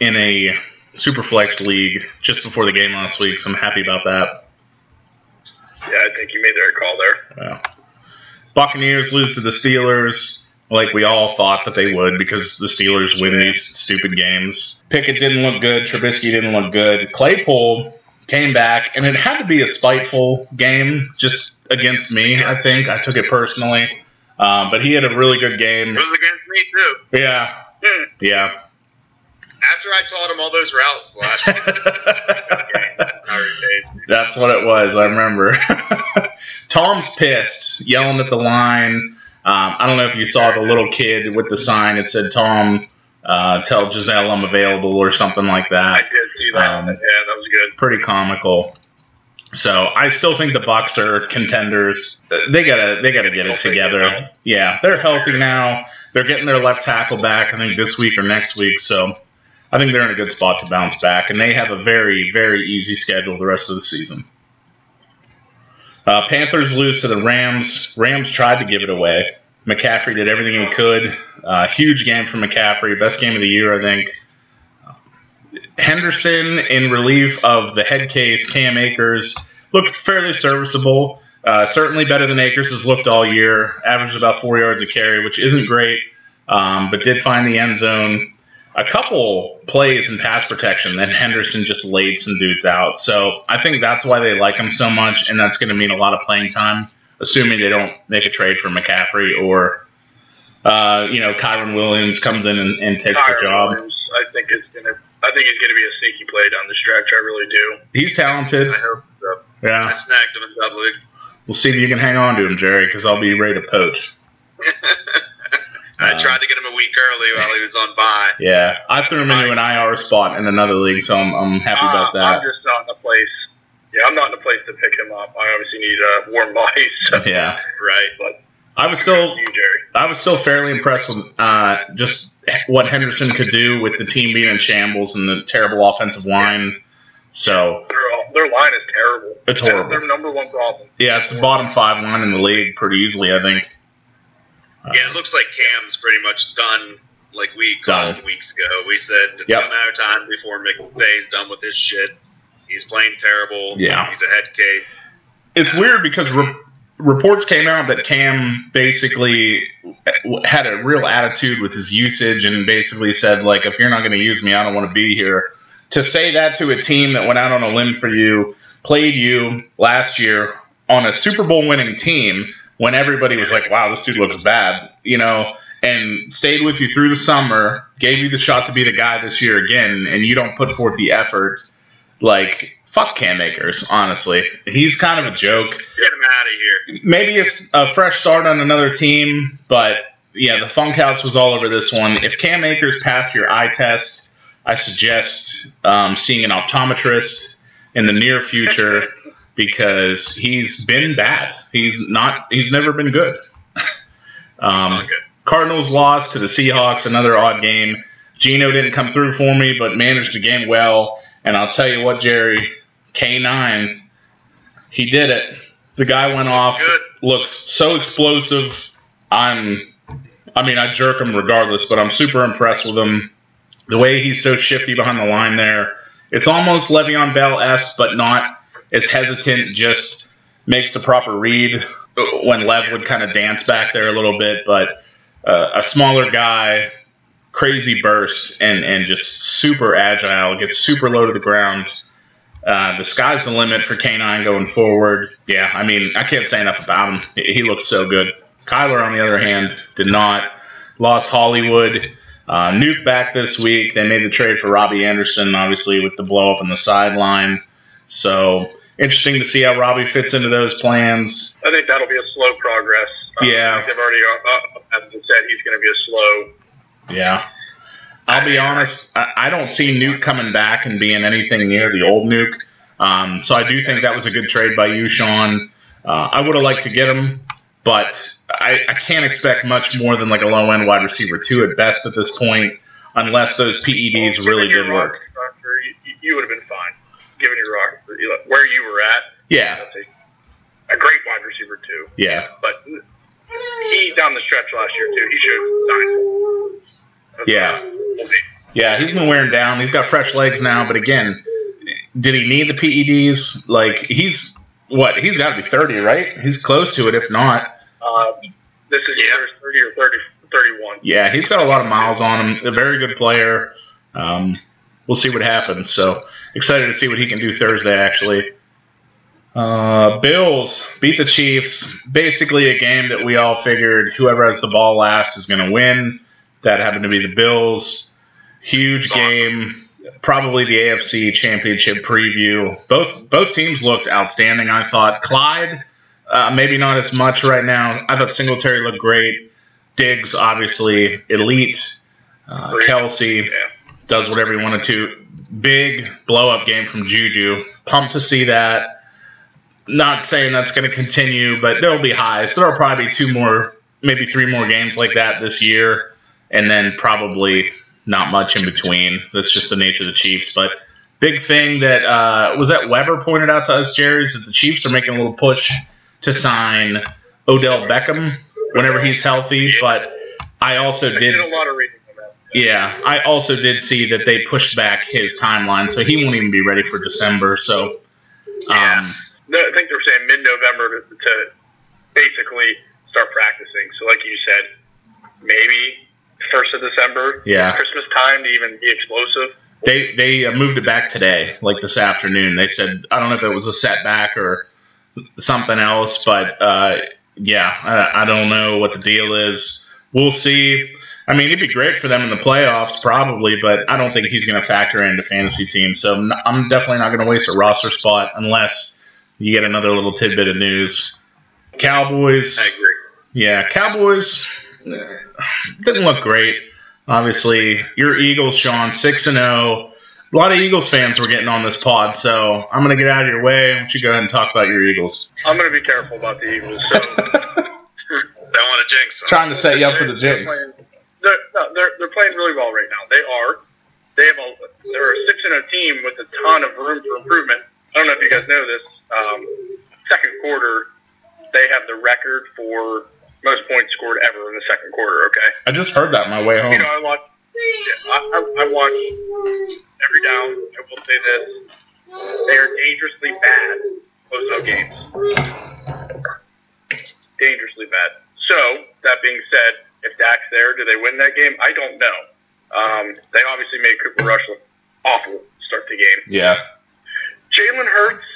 [0.00, 0.56] in a
[0.94, 4.44] Superflex league just before the game last week, so I'm happy about that.
[5.90, 7.46] Yeah, I think you made the right call there.
[7.46, 7.72] Yeah.
[8.54, 13.20] Buccaneers lose to the Steelers like we all thought that they would because the Steelers
[13.20, 14.82] win these stupid games.
[14.88, 15.86] Pickett didn't look good.
[15.86, 17.12] Trubisky didn't look good.
[17.12, 22.60] Claypool came back, and it had to be a spiteful game just against me, I
[22.62, 22.88] think.
[22.88, 23.88] I took it personally.
[24.38, 25.88] Um, but he had a really good game.
[25.90, 27.18] It was against me too.
[27.18, 27.64] Yeah.
[27.82, 28.04] Hmm.
[28.20, 28.60] Yeah.
[29.62, 31.54] After I taught him all those routes last game,
[34.08, 34.94] That's what it was.
[34.96, 35.56] I remember.
[36.68, 39.16] Tom's pissed, yelling at the line.
[39.44, 41.96] Um, I don't know if you saw the little kid with the sign.
[41.96, 42.88] It said, "Tom,
[43.24, 45.84] uh, tell Gisele I'm available" or something like that.
[45.84, 46.10] I that.
[46.10, 46.66] did see that.
[46.66, 47.76] Um, yeah, that was good.
[47.76, 48.76] Pretty comical.
[49.54, 52.18] So I still think the Bucs are contenders.
[52.50, 54.30] They gotta they gotta get it together.
[54.44, 55.84] Yeah, they're healthy now.
[56.14, 57.52] They're getting their left tackle back.
[57.52, 58.80] I think this week or next week.
[58.80, 59.18] So
[59.72, 62.30] I think they're in a good spot to bounce back, and they have a very
[62.30, 64.24] very easy schedule the rest of the season.
[66.06, 67.94] Uh, Panthers lose to the Rams.
[67.96, 69.26] Rams tried to give it away.
[69.66, 71.16] McCaffrey did everything he could.
[71.44, 72.98] Uh, huge game for McCaffrey.
[72.98, 74.10] Best game of the year, I think.
[75.78, 79.36] Henderson, in relief of the head case, Cam Akers,
[79.72, 81.20] looked fairly serviceable.
[81.44, 83.80] Uh, certainly better than Akers has looked all year.
[83.86, 86.00] Averaged about four yards a carry, which isn't great,
[86.48, 88.32] um, but did find the end zone.
[88.74, 92.98] A couple plays in pass protection, then Henderson just laid some dudes out.
[92.98, 95.90] So I think that's why they like him so much, and that's going to mean
[95.90, 96.88] a lot of playing time,
[97.20, 99.86] assuming they don't make a trade for McCaffrey or,
[100.64, 103.70] uh, you know, Kyren Williams comes in and, and takes Tyron the job.
[103.72, 104.96] Williams, I think is gonna.
[105.24, 107.10] I think he's gonna be a sneaky play down the stretch.
[107.12, 107.78] I really do.
[107.92, 108.68] He's talented.
[108.68, 109.68] I hope so.
[109.68, 110.94] I snagged him in double league.
[111.46, 113.66] We'll see if you can hang on to him, Jerry, because I'll be ready to
[113.68, 114.14] poach.
[116.02, 118.30] I Uh, tried to get him a week early while he was on bye.
[118.40, 121.86] Yeah, I threw him into an IR spot in another league, so I'm, I'm happy
[121.86, 122.24] about Uh, that.
[122.38, 123.28] I'm just not in a place.
[123.94, 125.34] Yeah, I'm not in a place to pick him up.
[125.38, 126.88] I obviously need uh, warm body.
[127.10, 128.08] So, Yeah, Right.
[128.18, 128.40] but
[128.76, 129.46] I was still you.
[129.94, 132.32] I was still fairly impressed with uh, just
[132.68, 136.80] what Henderson could do with the team being in shambles and the terrible offensive line.
[137.32, 137.98] So Their,
[138.32, 139.28] their line is terrible.
[139.46, 139.90] It's That's horrible.
[139.90, 140.88] their number one problem.
[140.98, 143.71] yeah, it's the bottom five line in the league pretty easily, I think.
[144.86, 146.96] Yeah, it looks like Cam's pretty much done.
[147.34, 148.24] Like we called Done.
[148.26, 149.64] weeks ago, we said it's Yep.
[149.64, 152.10] a matter of time before McVay's done with his shit.
[152.68, 153.76] He's playing terrible.
[153.78, 154.10] Yeah.
[154.10, 154.82] he's a head case.
[155.54, 156.54] It's weird because re-
[156.98, 159.66] reports came out that Cam basically
[160.44, 164.12] had a real attitude with his usage and basically said like, if you're not going
[164.12, 165.52] to use me, I don't want to be here.
[165.90, 169.14] To say that to a team that went out on a limb for you, played
[169.14, 170.54] you last year
[170.88, 174.90] on a Super Bowl winning team when everybody was like, wow, this dude looks bad,
[175.04, 178.82] you know, and stayed with you through the summer, gave you the shot to be
[178.82, 181.62] the guy this year again, and you don't put forth the effort,
[182.20, 184.42] like, fuck Cam Akers, honestly.
[184.64, 187.00] He's kind of a joke Get him out of here.
[187.04, 189.98] maybe it's a fresh start on another team, but
[190.34, 192.16] yeah, the funk house was all over this one.
[192.24, 194.28] If Cam Akers passed your eye test,
[194.66, 197.54] I suggest um, seeing an optometrist
[197.94, 199.08] in the near future
[199.54, 201.54] because he's been bad.
[201.72, 202.46] He's not.
[202.50, 203.38] He's never been good.
[204.58, 205.06] Um.
[205.44, 208.04] Cardinals lost to the Seahawks, another odd game.
[208.38, 211.20] Geno didn't come through for me, but managed the game well.
[211.44, 212.70] And I'll tell you what, Jerry,
[213.14, 214.00] K9,
[214.90, 215.58] he did it.
[215.96, 217.00] The guy went off, Good.
[217.22, 218.72] looks so explosive.
[219.32, 219.92] I'm,
[220.54, 223.30] I mean, I jerk him regardless, but I'm super impressed with him.
[223.88, 225.96] The way he's so shifty behind the line there.
[226.30, 228.61] It's almost Le'Veon Bell esque, but not
[228.92, 230.28] as hesitant, just
[230.66, 231.84] makes the proper read
[232.44, 234.88] when Lev would kind of dance back there a little bit, but
[235.46, 236.92] uh, a smaller guy,
[237.52, 241.86] crazy burst, and, and just super agile, gets super low to the ground.
[242.64, 245.30] Uh, the sky's the limit for K9 going forward.
[245.48, 247.22] Yeah, I mean, I can't say enough about him.
[247.34, 248.28] He he looks so good.
[248.66, 250.48] Kyler, on the other hand, did not.
[250.98, 252.12] Lost Hollywood.
[252.46, 253.94] Uh, Nuke back this week.
[253.94, 257.60] They made the trade for Robbie Anderson, obviously, with the blow up on the sideline.
[258.06, 261.54] So, interesting to see how Robbie fits into those plans.
[261.64, 263.08] I think that'll be a slow progress.
[263.40, 263.86] Uh, Yeah.
[263.86, 267.16] They've already, uh, uh, as I said, he's going to be a slow.
[267.16, 267.48] Yeah.
[268.28, 272.02] I'll be honest, I, I don't see Nuke coming back and being anything near the
[272.02, 272.54] old Nuke.
[273.00, 275.70] Um, so I do think that was a good trade by you, Sean.
[276.04, 277.40] Uh, I would have liked to get him,
[277.84, 281.64] but I, I can't expect much more than like a low end wide receiver two
[281.68, 282.74] at best at this point,
[283.16, 285.12] unless those PEDs really did work.
[285.14, 286.92] roster structure, You, you would have been fine,
[287.42, 288.00] given your rock
[288.46, 289.22] where you were at.
[289.50, 292.06] Yeah, That's a, a great wide receiver too.
[292.16, 295.28] yeah, But he down the stretch last year too.
[295.30, 296.80] He showed
[297.36, 297.48] signs.
[297.48, 297.82] Yeah.
[297.82, 298.34] We'll see.
[298.74, 298.98] yeah.
[298.98, 299.80] He's been wearing down.
[299.80, 301.42] He's got fresh legs now, but again,
[302.18, 303.68] did he need the PEDs?
[303.68, 304.56] Like he's
[304.88, 305.16] what?
[305.18, 306.38] He's got to be thirty, right?
[306.40, 307.76] He's close to it, if not.
[308.00, 308.32] Uh,
[308.90, 309.34] this is Yeah.
[309.36, 310.16] either 30 or 30,
[310.52, 310.98] 31.
[311.02, 312.66] Yeah, he's got a lot of miles on him.
[312.66, 313.72] A very good player.
[314.14, 314.58] Um,
[315.06, 315.90] we'll see what happens.
[315.90, 317.96] So excited to see what he can do Thursday.
[317.96, 318.50] Actually,
[319.54, 321.94] uh, Bills beat the Chiefs.
[322.10, 325.70] Basically, a game that we all figured whoever has the ball last is going to
[325.70, 326.20] win.
[326.62, 328.10] That happened to be the Bills.
[328.62, 329.88] Huge game.
[330.22, 332.78] Probably the AFC Championship preview.
[332.88, 334.68] Both both teams looked outstanding.
[334.68, 335.82] I thought Clyde,
[336.30, 338.04] uh, maybe not as much right now.
[338.08, 339.52] I thought Singletary looked great.
[339.96, 341.78] Diggs, obviously elite.
[342.48, 343.50] Uh, Kelce Yeah.
[344.12, 345.26] Does whatever he wanted to.
[345.60, 347.64] Big blow up game from Juju.
[347.86, 349.02] Pumped to see that.
[349.88, 352.54] Not saying that's going to continue, but there will be highs.
[352.54, 356.12] There will probably be two more, maybe three more games like that this year,
[356.50, 357.70] and then probably
[358.04, 359.22] not much in between.
[359.32, 360.54] That's just the nature of the Chiefs.
[360.54, 360.72] But
[361.18, 364.52] big thing that uh, was that Weber pointed out to us, Jerry, is that the
[364.52, 365.72] Chiefs are making a little push
[366.20, 366.98] to sign
[367.48, 368.36] Odell Beckham
[368.74, 369.72] whenever he's healthy.
[369.80, 370.12] But
[370.60, 372.01] I also I did did a lot of reading on that.
[372.54, 376.50] Yeah, I also did see that they pushed back his timeline, so he won't even
[376.50, 377.56] be ready for December.
[377.56, 378.00] So,
[378.70, 379.14] um,
[379.48, 381.56] No, I think they're saying mid-November to, to
[382.14, 382.74] basically
[383.10, 383.88] start practicing.
[383.98, 385.94] So, like you said, maybe
[386.50, 387.74] first of December, Yeah.
[387.76, 389.56] Christmas time to even be explosive.
[389.84, 392.56] they they uh, moved it back today, like this afternoon.
[392.56, 394.66] They said I don't know if it was a setback or
[395.38, 396.96] something else, but uh,
[397.36, 399.84] yeah, I, I don't know what the deal is.
[400.12, 400.92] We'll see.
[401.28, 404.26] I mean, it'd be great for them in the playoffs, probably, but I don't think
[404.26, 406.00] he's going to factor into fantasy teams.
[406.00, 408.92] So I'm, definitely not going to waste a roster spot unless
[409.38, 411.16] you get another little tidbit of news.
[411.78, 412.58] Cowboys.
[412.58, 412.94] I agree.
[413.34, 414.46] Yeah, Cowboys
[414.84, 416.56] didn't look great.
[417.08, 419.92] Obviously, your Eagles, Sean, six and zero.
[420.32, 423.22] A lot of Eagles fans were getting on this pod, so I'm gonna get out
[423.22, 423.72] of your way.
[423.72, 425.28] Why don't you go ahead and talk about your Eagles?
[425.44, 426.82] I'm going to be careful about the Eagles.
[426.90, 427.00] So,
[428.52, 429.28] Don't want to jinx them.
[429.28, 430.81] Trying to set you up for the They're jinx.
[431.22, 433.06] They're, no, they're, they're playing really well right now.
[433.08, 433.62] They are.
[434.16, 434.48] They have a
[434.92, 437.64] they're a six and a team with a ton of room for improvement.
[437.94, 438.84] I don't know if you guys know this.
[439.08, 439.40] Um,
[440.10, 440.92] second quarter,
[441.52, 443.08] they have the record for
[443.44, 445.24] most points scored ever in the second quarter.
[445.32, 445.48] Okay.
[445.66, 446.72] I just heard that on my way home.
[446.72, 447.20] You know, I watch.
[447.56, 448.96] Yeah, I, I, I watch
[450.04, 450.48] every down.
[450.60, 451.44] I will say this:
[452.48, 453.76] they are dangerously bad
[454.28, 454.94] close-out games.
[457.40, 458.10] Dangerously bad.
[458.48, 458.58] So
[459.04, 461.54] that being said, if Dak's there, do they win that game?
[461.60, 462.18] I don't know.
[462.72, 464.62] Um, they obviously made Cooper Rush look
[465.04, 466.20] awful start the game.
[466.28, 466.56] Yeah,
[467.52, 468.26] Jalen Hurts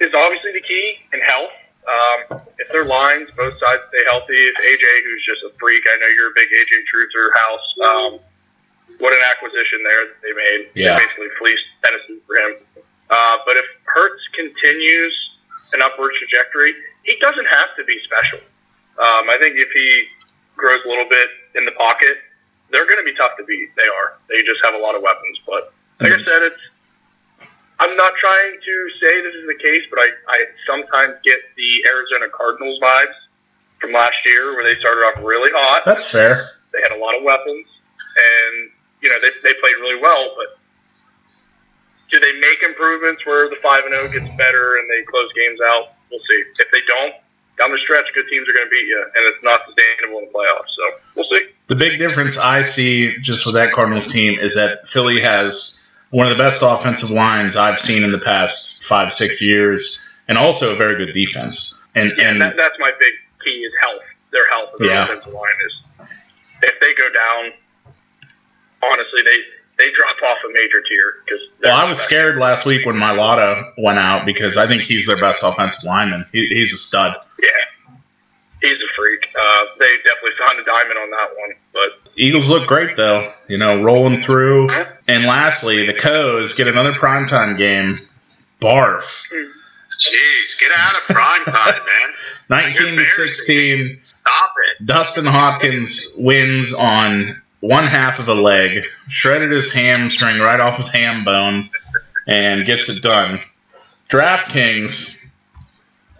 [0.00, 1.54] is obviously the key in health.
[1.80, 5.96] Um, if their lines, both sides stay healthy, if AJ, who's just a freak, I
[5.98, 7.66] know you're a big AJ Truther house.
[7.80, 8.10] Um,
[8.98, 10.60] what an acquisition there that they made.
[10.76, 10.98] Yeah.
[10.98, 12.52] They basically fleeced Tennessee for him.
[13.08, 15.14] Uh, but if Hurts continues
[15.72, 16.74] an upward trajectory,
[17.04, 18.38] he doesn't have to be special.
[19.00, 19.88] Um, I think if he
[20.60, 22.20] grows a little bit in the pocket,
[22.70, 23.72] they're going to be tough to beat.
[23.74, 24.20] They are.
[24.28, 25.40] They just have a lot of weapons.
[25.42, 26.28] But like I mm-hmm.
[26.28, 26.62] said, it's
[27.80, 31.70] I'm not trying to say this is the case, but I, I sometimes get the
[31.88, 33.16] Arizona Cardinals vibes
[33.80, 35.88] from last year where they started off really hot.
[35.88, 36.52] that's fair.
[36.76, 38.70] They had a lot of weapons, and
[39.00, 40.36] you know they, they played really well.
[40.36, 40.60] But
[42.12, 45.58] do they make improvements where the five and zero gets better and they close games
[45.64, 45.96] out?
[46.12, 46.40] We'll see.
[46.60, 47.16] If they don't,
[47.60, 50.24] down the stretch, good teams are going to beat you, and it's not sustainable in
[50.26, 50.72] the playoffs.
[50.72, 51.44] So we'll see.
[51.68, 55.78] The big difference I see just with that Cardinals team is that Philly has
[56.10, 60.38] one of the best offensive lines I've seen in the past five, six years, and
[60.38, 61.76] also a very good defense.
[61.94, 64.02] And Yeah, and that, that's my big key is health.
[64.32, 65.04] Their health of their Yeah.
[65.04, 66.08] offensive line is
[66.62, 67.52] if they go down,
[68.82, 69.38] honestly, they
[69.80, 71.40] they drop off a major tier because.
[71.62, 75.06] well, I was scared last week when my Mailata went out because I think he's
[75.06, 76.26] their best offensive lineman.
[76.32, 77.16] He, he's a stud.
[77.42, 77.48] Yeah,
[78.60, 79.24] he's a freak.
[79.34, 83.56] Uh, they definitely found a diamond on that one, but Eagles look great though, you
[83.56, 84.68] know, rolling through.
[85.08, 88.06] And lastly, the Coes get another primetime game.
[88.60, 89.02] Barf.
[89.32, 92.14] Jeez, get out of prime time, man.
[92.74, 94.00] 19 to 16.
[94.02, 94.86] Stop it.
[94.86, 100.88] Dustin Hopkins wins on one half of a leg, shredded his hamstring right off his
[100.88, 101.70] ham bone,
[102.26, 103.40] and gets it done.
[104.10, 105.16] DraftKings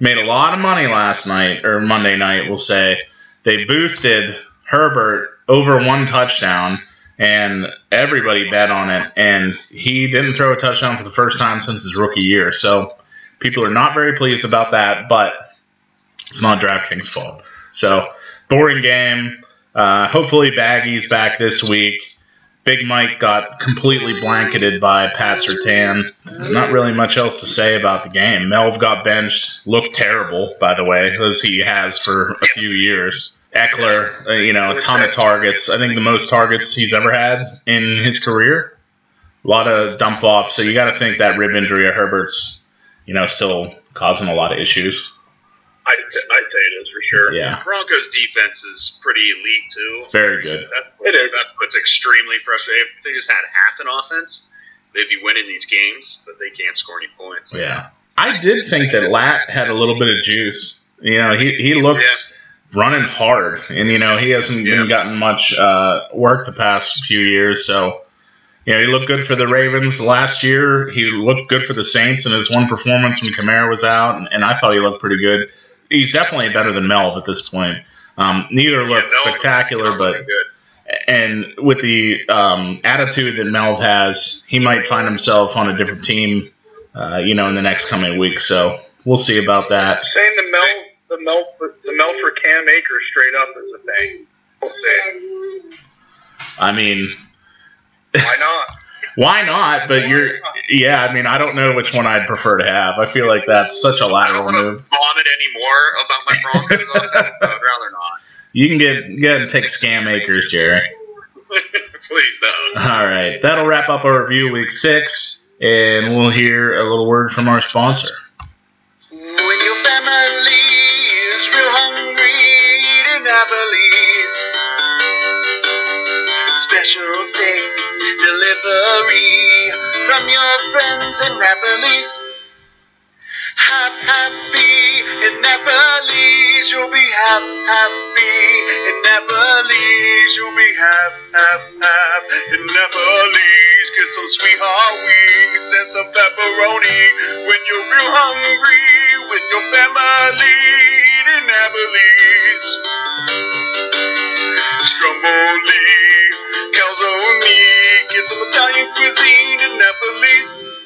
[0.01, 2.99] made a lot of money last night, or Monday night, we'll say.
[3.45, 6.81] They boosted Herbert over one touchdown,
[7.19, 9.13] and everybody bet on it.
[9.17, 12.53] And he didn't throw a touchdown for the first time since his rookie year.
[12.53, 12.95] So
[13.41, 15.33] people are not very pleased about that, but
[16.31, 17.43] it's not DraftKings' fault.
[17.73, 18.09] So
[18.49, 19.43] boring game.
[19.75, 22.01] Uh, hopefully, Baggy's back this week.
[22.65, 26.13] Big Mike got completely blanketed by Pat Surtain.
[26.53, 28.43] Not really much else to say about the game.
[28.43, 33.33] Melv got benched, looked terrible, by the way, as he has for a few years.
[33.55, 35.69] Ekeler, uh, you know, a ton of targets.
[35.71, 38.77] I think the most targets he's ever had in his career.
[39.45, 40.55] A lot of dump offs.
[40.55, 42.61] So you got to think that rib injury of Herbert's,
[43.07, 45.11] you know, still causing a lot of issues.
[45.87, 46.80] I'd, I'd say it
[47.11, 47.33] sure.
[47.33, 49.99] Yeah, Broncos defense is pretty elite too.
[50.03, 50.69] it's very good.
[50.71, 51.31] That, It is.
[51.35, 52.85] that's what's extremely frustrating.
[52.99, 54.43] If they just had half an offense,
[54.95, 57.53] they'd be winning these games, but they can't score any points.
[57.55, 57.91] Yeah.
[58.17, 60.79] I did think that Lat had a little bit of juice.
[61.01, 62.79] You know, he, he looked Yeah.
[62.81, 64.77] running hard, and you know he hasn't Yeah.
[64.77, 67.65] been gotten much uh, work the past few years.
[67.67, 68.03] So,
[68.67, 70.91] you know, he looked good for the Ravens last year.
[70.91, 74.29] He looked good for the Saints in his one performance when Kamara was out, and,
[74.31, 75.49] and I thought he looked pretty good.
[75.91, 77.79] He's definitely better than Melv at this point.
[78.17, 80.25] Um, neither look Yeah, Melv- spectacular, but
[81.07, 86.05] and with the um, attitude that Melv has, he might find himself on a different
[86.05, 86.51] team,
[86.95, 88.41] uh, you know, in the next coming week.
[88.41, 90.03] So we'll see about that.
[90.15, 91.45] Saying the Mel, the Mel,
[91.85, 94.27] the Mel for Cam Akers straight up is a thing.
[94.63, 95.73] We'll.
[96.59, 97.17] I mean,
[98.13, 98.77] Why not?
[99.17, 99.89] why not?
[99.89, 101.05] But you're, yeah.
[101.05, 102.99] I mean, I don't know which one I'd prefer to have.
[102.99, 104.85] I feel like that's such a I don't lateral want to move.
[104.89, 108.21] vomit anymore about my Broncos I'd rather not.
[108.53, 110.83] You can get get and take scam acres, Jerry.
[111.51, 112.79] Please don't.
[112.91, 117.31] All right, that'll wrap up our review week six, and we'll hear a little word
[117.31, 118.09] from our sponsor.
[119.11, 120.61] When your family
[121.37, 124.00] is real hungry, eat in Applebee's.
[126.61, 127.73] Special steak
[128.21, 129.73] delivery
[130.05, 132.21] from your friends in Applebee's.
[133.57, 138.45] Hap happy in Applebee's, you'll be hap happy
[138.93, 143.89] in Applebee's, you'll be hap hap hap in Applebee's.
[143.97, 147.03] Get some sweetheart wings and some pepperoni
[147.49, 148.85] when you're real hungry
[149.33, 150.57] with your family.
[151.41, 152.67] In Applebee's.
[154.85, 156.20] Stromboli,
[156.75, 160.81] calzone, get some Italian cuisine in Applebee's.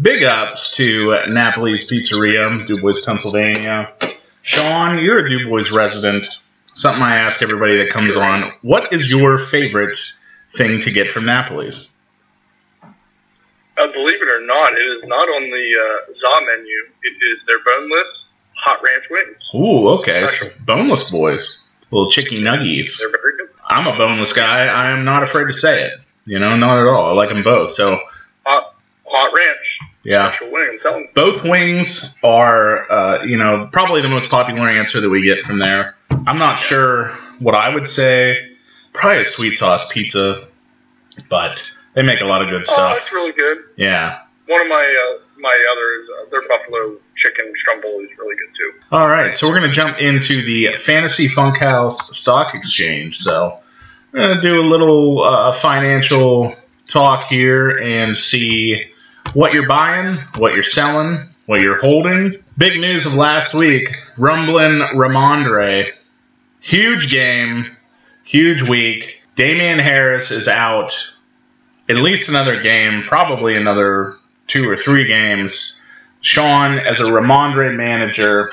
[0.00, 3.92] Big ups to Napoli's Pizzeria, DuBois, Pennsylvania.
[4.42, 6.26] Sean, you're a DuBois resident.
[6.74, 8.52] Something I ask everybody that comes on.
[8.62, 9.96] What is your favorite
[10.56, 11.88] thing to get from Napoli's?
[12.82, 16.76] Uh, believe it or not, it is not on the uh, ZA menu.
[17.02, 18.08] It is their boneless
[18.56, 19.36] hot ranch wings.
[19.54, 20.26] Ooh, okay.
[20.64, 21.62] boneless boys.
[21.90, 22.98] Little chicky nuggies.
[22.98, 23.55] They're very good.
[23.66, 24.66] I'm a boneless guy.
[24.66, 25.92] I am not afraid to say it.
[26.24, 27.10] You know, not at all.
[27.10, 27.72] I like them both.
[27.72, 27.98] So,
[28.44, 28.74] Hot,
[29.04, 29.78] hot ranch.
[30.04, 30.28] yeah.
[30.28, 30.68] Actual wing.
[30.72, 31.08] I'm telling you.
[31.14, 35.58] Both wings are, uh, you know, probably the most popular answer that we get from
[35.58, 35.94] there.
[36.26, 38.52] I'm not sure what I would say.
[38.92, 40.48] Probably a sweet sauce pizza,
[41.28, 41.58] but
[41.94, 42.76] they make a lot of good stuff.
[42.78, 42.98] Oh, stuff.
[42.98, 43.58] that's really good.
[43.76, 44.20] Yeah.
[44.46, 48.72] One of my uh, my others, uh, their buffalo chicken stromboli is really good too.
[48.92, 53.18] All right, so we're going to jump into the Fantasy Funkhaus Stock Exchange.
[53.18, 53.58] So
[54.12, 56.54] I'm going to do a little uh, financial
[56.86, 58.90] talk here and see
[59.34, 62.42] what you're buying, what you're selling, what you're holding.
[62.58, 65.90] Big news of last week Rumblin' Rhamondre.
[66.60, 67.76] Huge game,
[68.24, 69.22] huge week.
[69.36, 70.94] Damien Harris is out
[71.88, 74.16] at least another game, probably another
[74.46, 75.80] two or three games.
[76.20, 78.50] Sean, as a Rhamondre manager,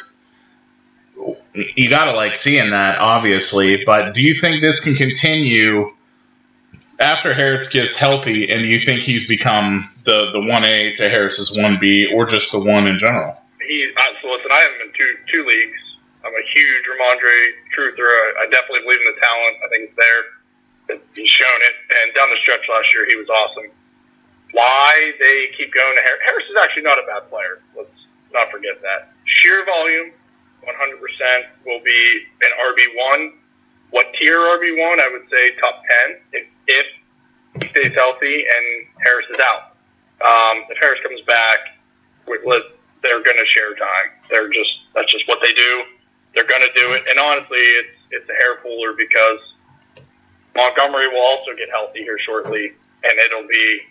[1.54, 3.84] you gotta like seeing that, obviously.
[3.86, 5.92] But do you think this can continue
[7.00, 11.56] after Harris gets healthy, and you think he's become the the one A to Harris's
[11.58, 13.36] one B, or just the one in general?
[13.62, 15.80] He, uh, so listen, I have him in two two leagues.
[16.24, 17.40] I'm a huge Rhamondre
[17.76, 18.08] truther.
[18.08, 19.56] I, I definitely believe in the talent.
[19.60, 20.22] I think it's there.
[21.16, 23.72] He's shown it, and down the stretch last year, he was awesome.
[24.54, 26.22] Why they keep going to Harris?
[26.26, 27.62] Harris is actually not a bad player.
[27.74, 27.90] Let's
[28.32, 29.14] not forget that.
[29.26, 30.14] Sheer volume,
[30.62, 30.70] 100%
[31.66, 32.02] will be
[32.42, 33.34] an RB1.
[33.90, 35.02] What tier RB1?
[35.02, 36.88] I would say top 10 if, if
[37.62, 38.66] he stays healthy and
[39.02, 39.74] Harris is out.
[40.22, 41.74] Um, if Harris comes back,
[43.04, 44.10] they're going to share time.
[44.30, 45.72] They're just that's just what they do.
[46.34, 47.04] They're going to do it.
[47.10, 49.42] And honestly, it's it's a hair puller because
[50.56, 52.72] Montgomery will also get healthy here shortly,
[53.04, 53.82] and it'll be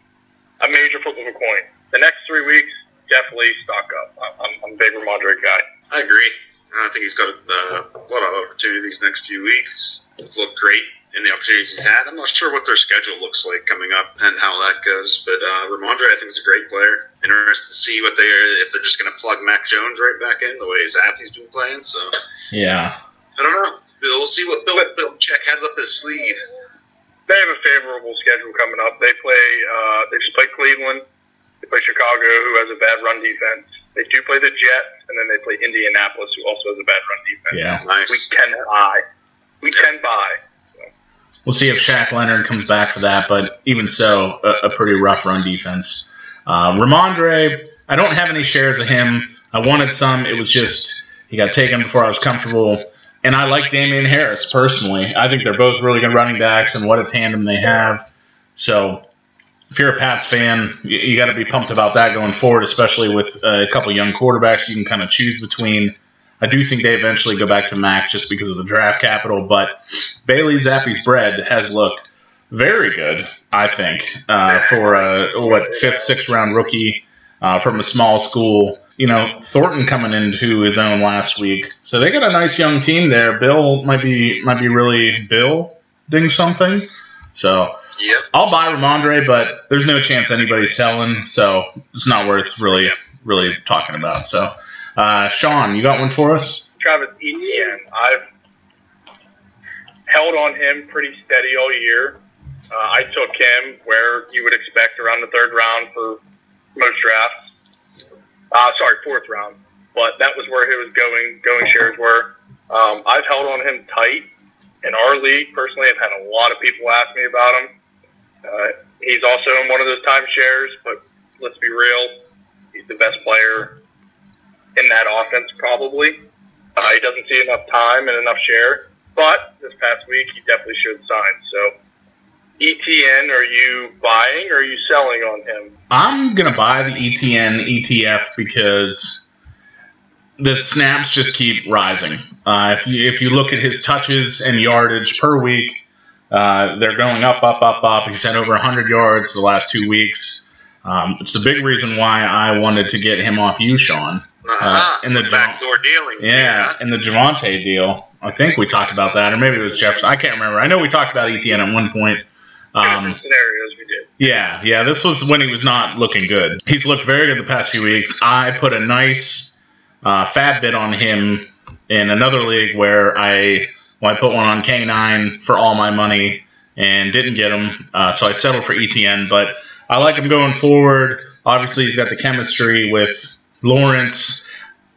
[0.63, 1.65] a major flip of a coin.
[1.93, 2.73] The next three weeks,
[3.11, 4.17] definitely stock up.
[4.17, 5.61] I'm, I'm, I'm a big Rhamondre guy.
[5.91, 6.31] I agree.
[6.73, 10.01] I think he's got uh, a lot of opportunity these next few weeks.
[10.17, 10.83] He's looked great
[11.15, 12.09] in the opportunities he's had.
[12.09, 15.23] I'm not sure what their schedule looks like coming up and how that goes.
[15.27, 17.13] But uh, Rhamondre, I think, is a great player.
[17.23, 20.17] Interested to see what they are if they're just going to plug Mac Jones right
[20.25, 21.85] back in the way Zappe's been playing.
[21.85, 21.99] So
[22.51, 22.97] Yeah.
[23.39, 23.79] I don't know.
[24.01, 26.35] We'll see what Bill Belichick has up his sleeve.
[27.29, 28.99] They have a favorable schedule coming up.
[28.99, 29.47] They play.
[29.67, 31.07] Uh, they just play Cleveland.
[31.63, 33.71] They play Chicago, who has a bad run defense.
[33.95, 37.03] They do play the Jets, and then they play Indianapolis, who also has a bad
[37.07, 37.57] run defense.
[37.57, 37.85] Yeah.
[37.87, 38.11] Nice.
[38.11, 38.97] We can buy.
[39.61, 40.29] We can buy.
[41.45, 44.95] We'll see if Shaq Leonard comes back for that, but even so, a, a pretty
[44.95, 46.11] rough run defense.
[46.47, 49.37] Uh, Rhamondre, I don't have any shares of him.
[49.53, 50.25] I wanted some.
[50.25, 52.92] It was just he got taken before I was comfortable.
[53.25, 55.15] And I like Damien Harris personally.
[55.17, 58.11] I think they're both really good running backs, and what a tandem they have.
[58.55, 59.07] So,
[59.71, 62.65] if you're a Pats fan, you, you got to be pumped about that going forward,
[62.65, 65.95] especially with uh, a couple young quarterbacks you can kind of choose between.
[66.41, 69.47] I do think they eventually go back to Mac just because of the draft capital,
[69.47, 69.69] but
[70.27, 72.11] Bailey Zappe's bread has looked
[72.51, 77.05] very good, I think, uh, for a what fifth, sixth round rookie
[77.41, 78.79] uh, from a small school.
[78.97, 82.81] You know, Thornton coming into his own last week, so they got a nice young
[82.81, 83.39] team there.
[83.39, 86.89] Bill might be might be really building something.
[87.33, 88.17] So Yep.
[88.35, 91.65] I'll buy Rhamondre, but there's no chance anybody's selling, so
[91.95, 92.91] it's not worth really
[93.25, 94.27] really talking about.
[94.27, 94.53] So,
[94.97, 96.69] uh, Sean, you got one for us?
[96.81, 97.79] Travis Etienne.
[97.95, 99.15] I've
[100.07, 102.17] held on him pretty steady all year.
[102.71, 106.19] Uh, I took him where you would expect around the third round for
[106.77, 107.42] most drafts.
[108.53, 109.57] Uh, sorry, fourth round.
[109.95, 111.41] But that was where he was going.
[111.45, 112.37] Going shares were.
[112.71, 114.25] Um, I've held on him tight.
[114.85, 117.67] In our league, personally, I've had a lot of people ask me about him.
[118.43, 121.07] Uh, he's also in one of those timeshares, but
[121.41, 122.23] let's be real,
[122.75, 123.83] he's the best player
[124.77, 126.23] in that offense, probably.
[126.77, 130.79] Uh, he doesn't see enough time and enough share, but this past week he definitely
[130.83, 131.43] showed signs.
[131.53, 131.61] So,
[132.63, 135.79] ETN, are you buying or are you selling on him?
[135.91, 139.29] I'm gonna buy the ETN ETF because
[140.39, 142.19] the snaps just keep rising.
[142.47, 145.73] Uh, if you if you look at his touches and yardage per week,
[146.31, 148.09] uh, they're going up, up, up, up.
[148.09, 150.47] He's had over 100 yards the last two weeks.
[150.85, 154.23] Um, it's a big reason why I wanted to get him off you, Sean.
[154.45, 154.99] Uh-huh.
[155.05, 156.19] in the Some backdoor dealing.
[156.21, 158.09] Yeah, in the Javonte deal.
[158.21, 160.09] I think we talked about that, or maybe it was Jefferson.
[160.09, 160.59] I can't remember.
[160.61, 162.19] I know we talked about ETN at one point.
[162.75, 164.09] Um, scenarios, we did.
[164.19, 166.63] yeah, yeah, this was when he was not looking good.
[166.67, 168.19] He's looked very good the past few weeks.
[168.23, 169.53] I put a nice
[170.05, 171.47] uh, fat bid on him
[171.89, 173.67] in another league where I
[174.01, 176.43] well, I put one on K9 for all my money
[176.77, 179.29] and didn't get him, uh, so I settled for ETN.
[179.29, 179.55] But
[179.89, 181.21] I like him going forward.
[181.45, 183.11] Obviously, he's got the chemistry with
[183.63, 184.49] Lawrence.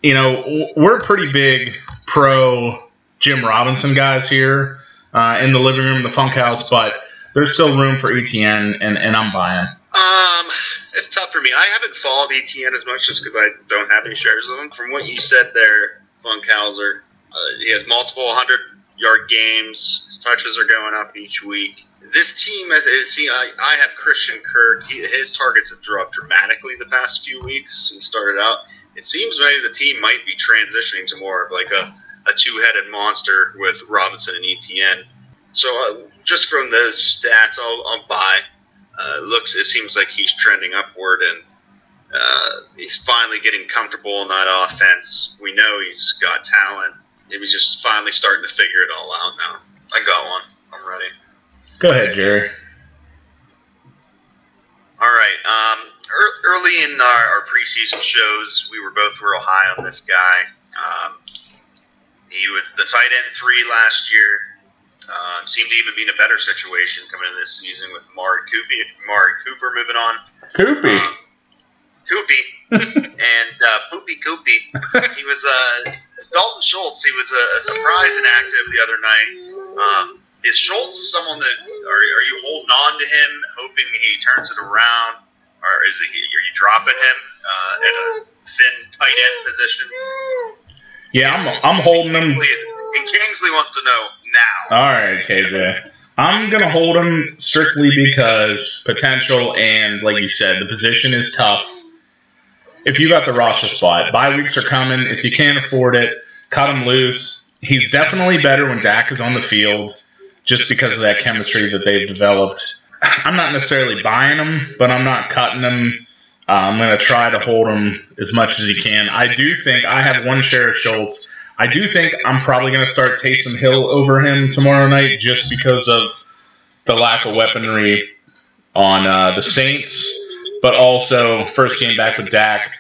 [0.01, 1.73] You know, we're pretty big
[2.07, 2.83] pro
[3.19, 4.79] Jim Robinson guys here
[5.13, 6.93] uh, in the living room, in the Funkhaus, but
[7.35, 9.67] there's still room for ETN, and, and I'm buying.
[9.93, 10.47] Um,
[10.95, 11.51] it's tough for me.
[11.55, 14.71] I haven't followed ETN as much just because I don't have any shares of him.
[14.71, 18.59] From what you said there, Funkhauser, uh, he has multiple hundred
[18.97, 20.05] yard games.
[20.07, 21.81] His touches are going up each week.
[22.13, 24.83] This team, I- I see, I, I have Christian Kirk.
[24.85, 27.91] He, his targets have dropped dramatically the past few weeks.
[27.93, 28.59] He started out.
[28.95, 31.93] It seems maybe the team might be transitioning to more of like a,
[32.29, 35.03] a two-headed monster with Robinson and ETN.
[35.51, 38.39] So uh, just from those stats, I'll, I'll buy.
[38.99, 41.43] Uh, looks, it seems like he's trending upward, and
[42.13, 45.37] uh, he's finally getting comfortable in that offense.
[45.41, 46.95] We know he's got talent.
[47.29, 49.59] Maybe he's just finally starting to figure it all out now.
[49.93, 50.41] I got one.
[50.73, 51.05] I'm ready.
[51.79, 52.51] Go ahead, Jerry.
[55.01, 55.35] All right.
[55.45, 59.99] Um, ear- early in our, our preseason shows, we were both real high on this
[59.99, 60.41] guy.
[60.75, 61.15] Um,
[62.29, 64.54] he was the tight end three last year.
[65.05, 68.41] Um, seemed to even be in a better situation coming into this season with Mari
[68.49, 70.15] Cooper, Mari Cooper moving on.
[70.57, 70.97] Koopy.
[70.97, 71.13] Um,
[72.09, 72.41] Koopy
[72.71, 74.57] and uh, Poopy Koopy.
[75.17, 75.91] He was uh,
[76.33, 77.03] Dalton Schultz.
[77.03, 79.29] He was a, a surprise inactive the other night.
[79.77, 80.05] Um,
[80.45, 84.57] is Schultz someone that are, are you holding on to him, hoping he turns it
[84.61, 85.25] around,
[85.61, 88.05] or is it are you dropping him uh, at a
[88.45, 89.85] thin tight end position?
[91.13, 92.29] Yeah, I'm, I'm holding him.
[92.29, 92.47] Kingsley,
[92.97, 94.24] and Kingsley wants to know now.
[94.71, 95.91] All right, KJ.
[96.17, 101.63] I'm gonna hold him strictly because potential and, like you said, the position is tough.
[102.83, 105.01] If you got the roster spot, bye weeks are coming.
[105.01, 106.17] If you can't afford it,
[106.49, 107.47] cut him loose.
[107.61, 110.03] He's definitely better when Dak is on the field,
[110.45, 112.75] just because of that chemistry that they've developed.
[113.23, 116.07] I'm not necessarily buying him, but I'm not cutting him.
[116.47, 119.09] Uh, I'm gonna try to hold him as much as he can.
[119.09, 121.31] I do think I have one share of Schultz.
[121.57, 125.49] I do think I'm probably going to start Taysom Hill over him tomorrow night just
[125.49, 126.11] because of
[126.85, 128.03] the lack of weaponry
[128.75, 130.13] on uh, the Saints,
[130.61, 132.73] but also first game back with Dak.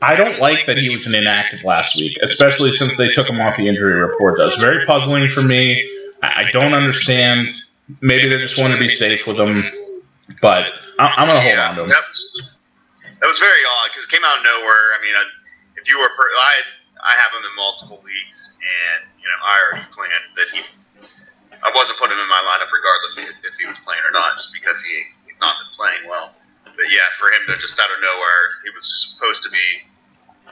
[0.00, 3.40] I don't like that he was an inactive last week, especially since they took him
[3.40, 4.38] off the injury report.
[4.38, 5.82] That's very puzzling for me.
[6.22, 7.48] I don't understand.
[8.00, 9.64] Maybe they just want to be safe with him,
[10.40, 10.66] but
[10.98, 11.88] I'm going to hold on to him.
[11.88, 12.42] That was,
[13.20, 14.82] that was very odd because it came out of nowhere.
[14.98, 15.14] I mean,
[15.76, 16.52] if you were, per- I
[17.02, 20.60] I have him in multiple leagues, and you know, I already planned that he.
[21.62, 24.50] I wasn't putting him in my lineup regardless if, he was playing or not, just
[24.50, 24.94] because he
[25.26, 26.34] he's not been playing well.
[26.64, 29.86] But yeah, for him to just out of nowhere, he was supposed to be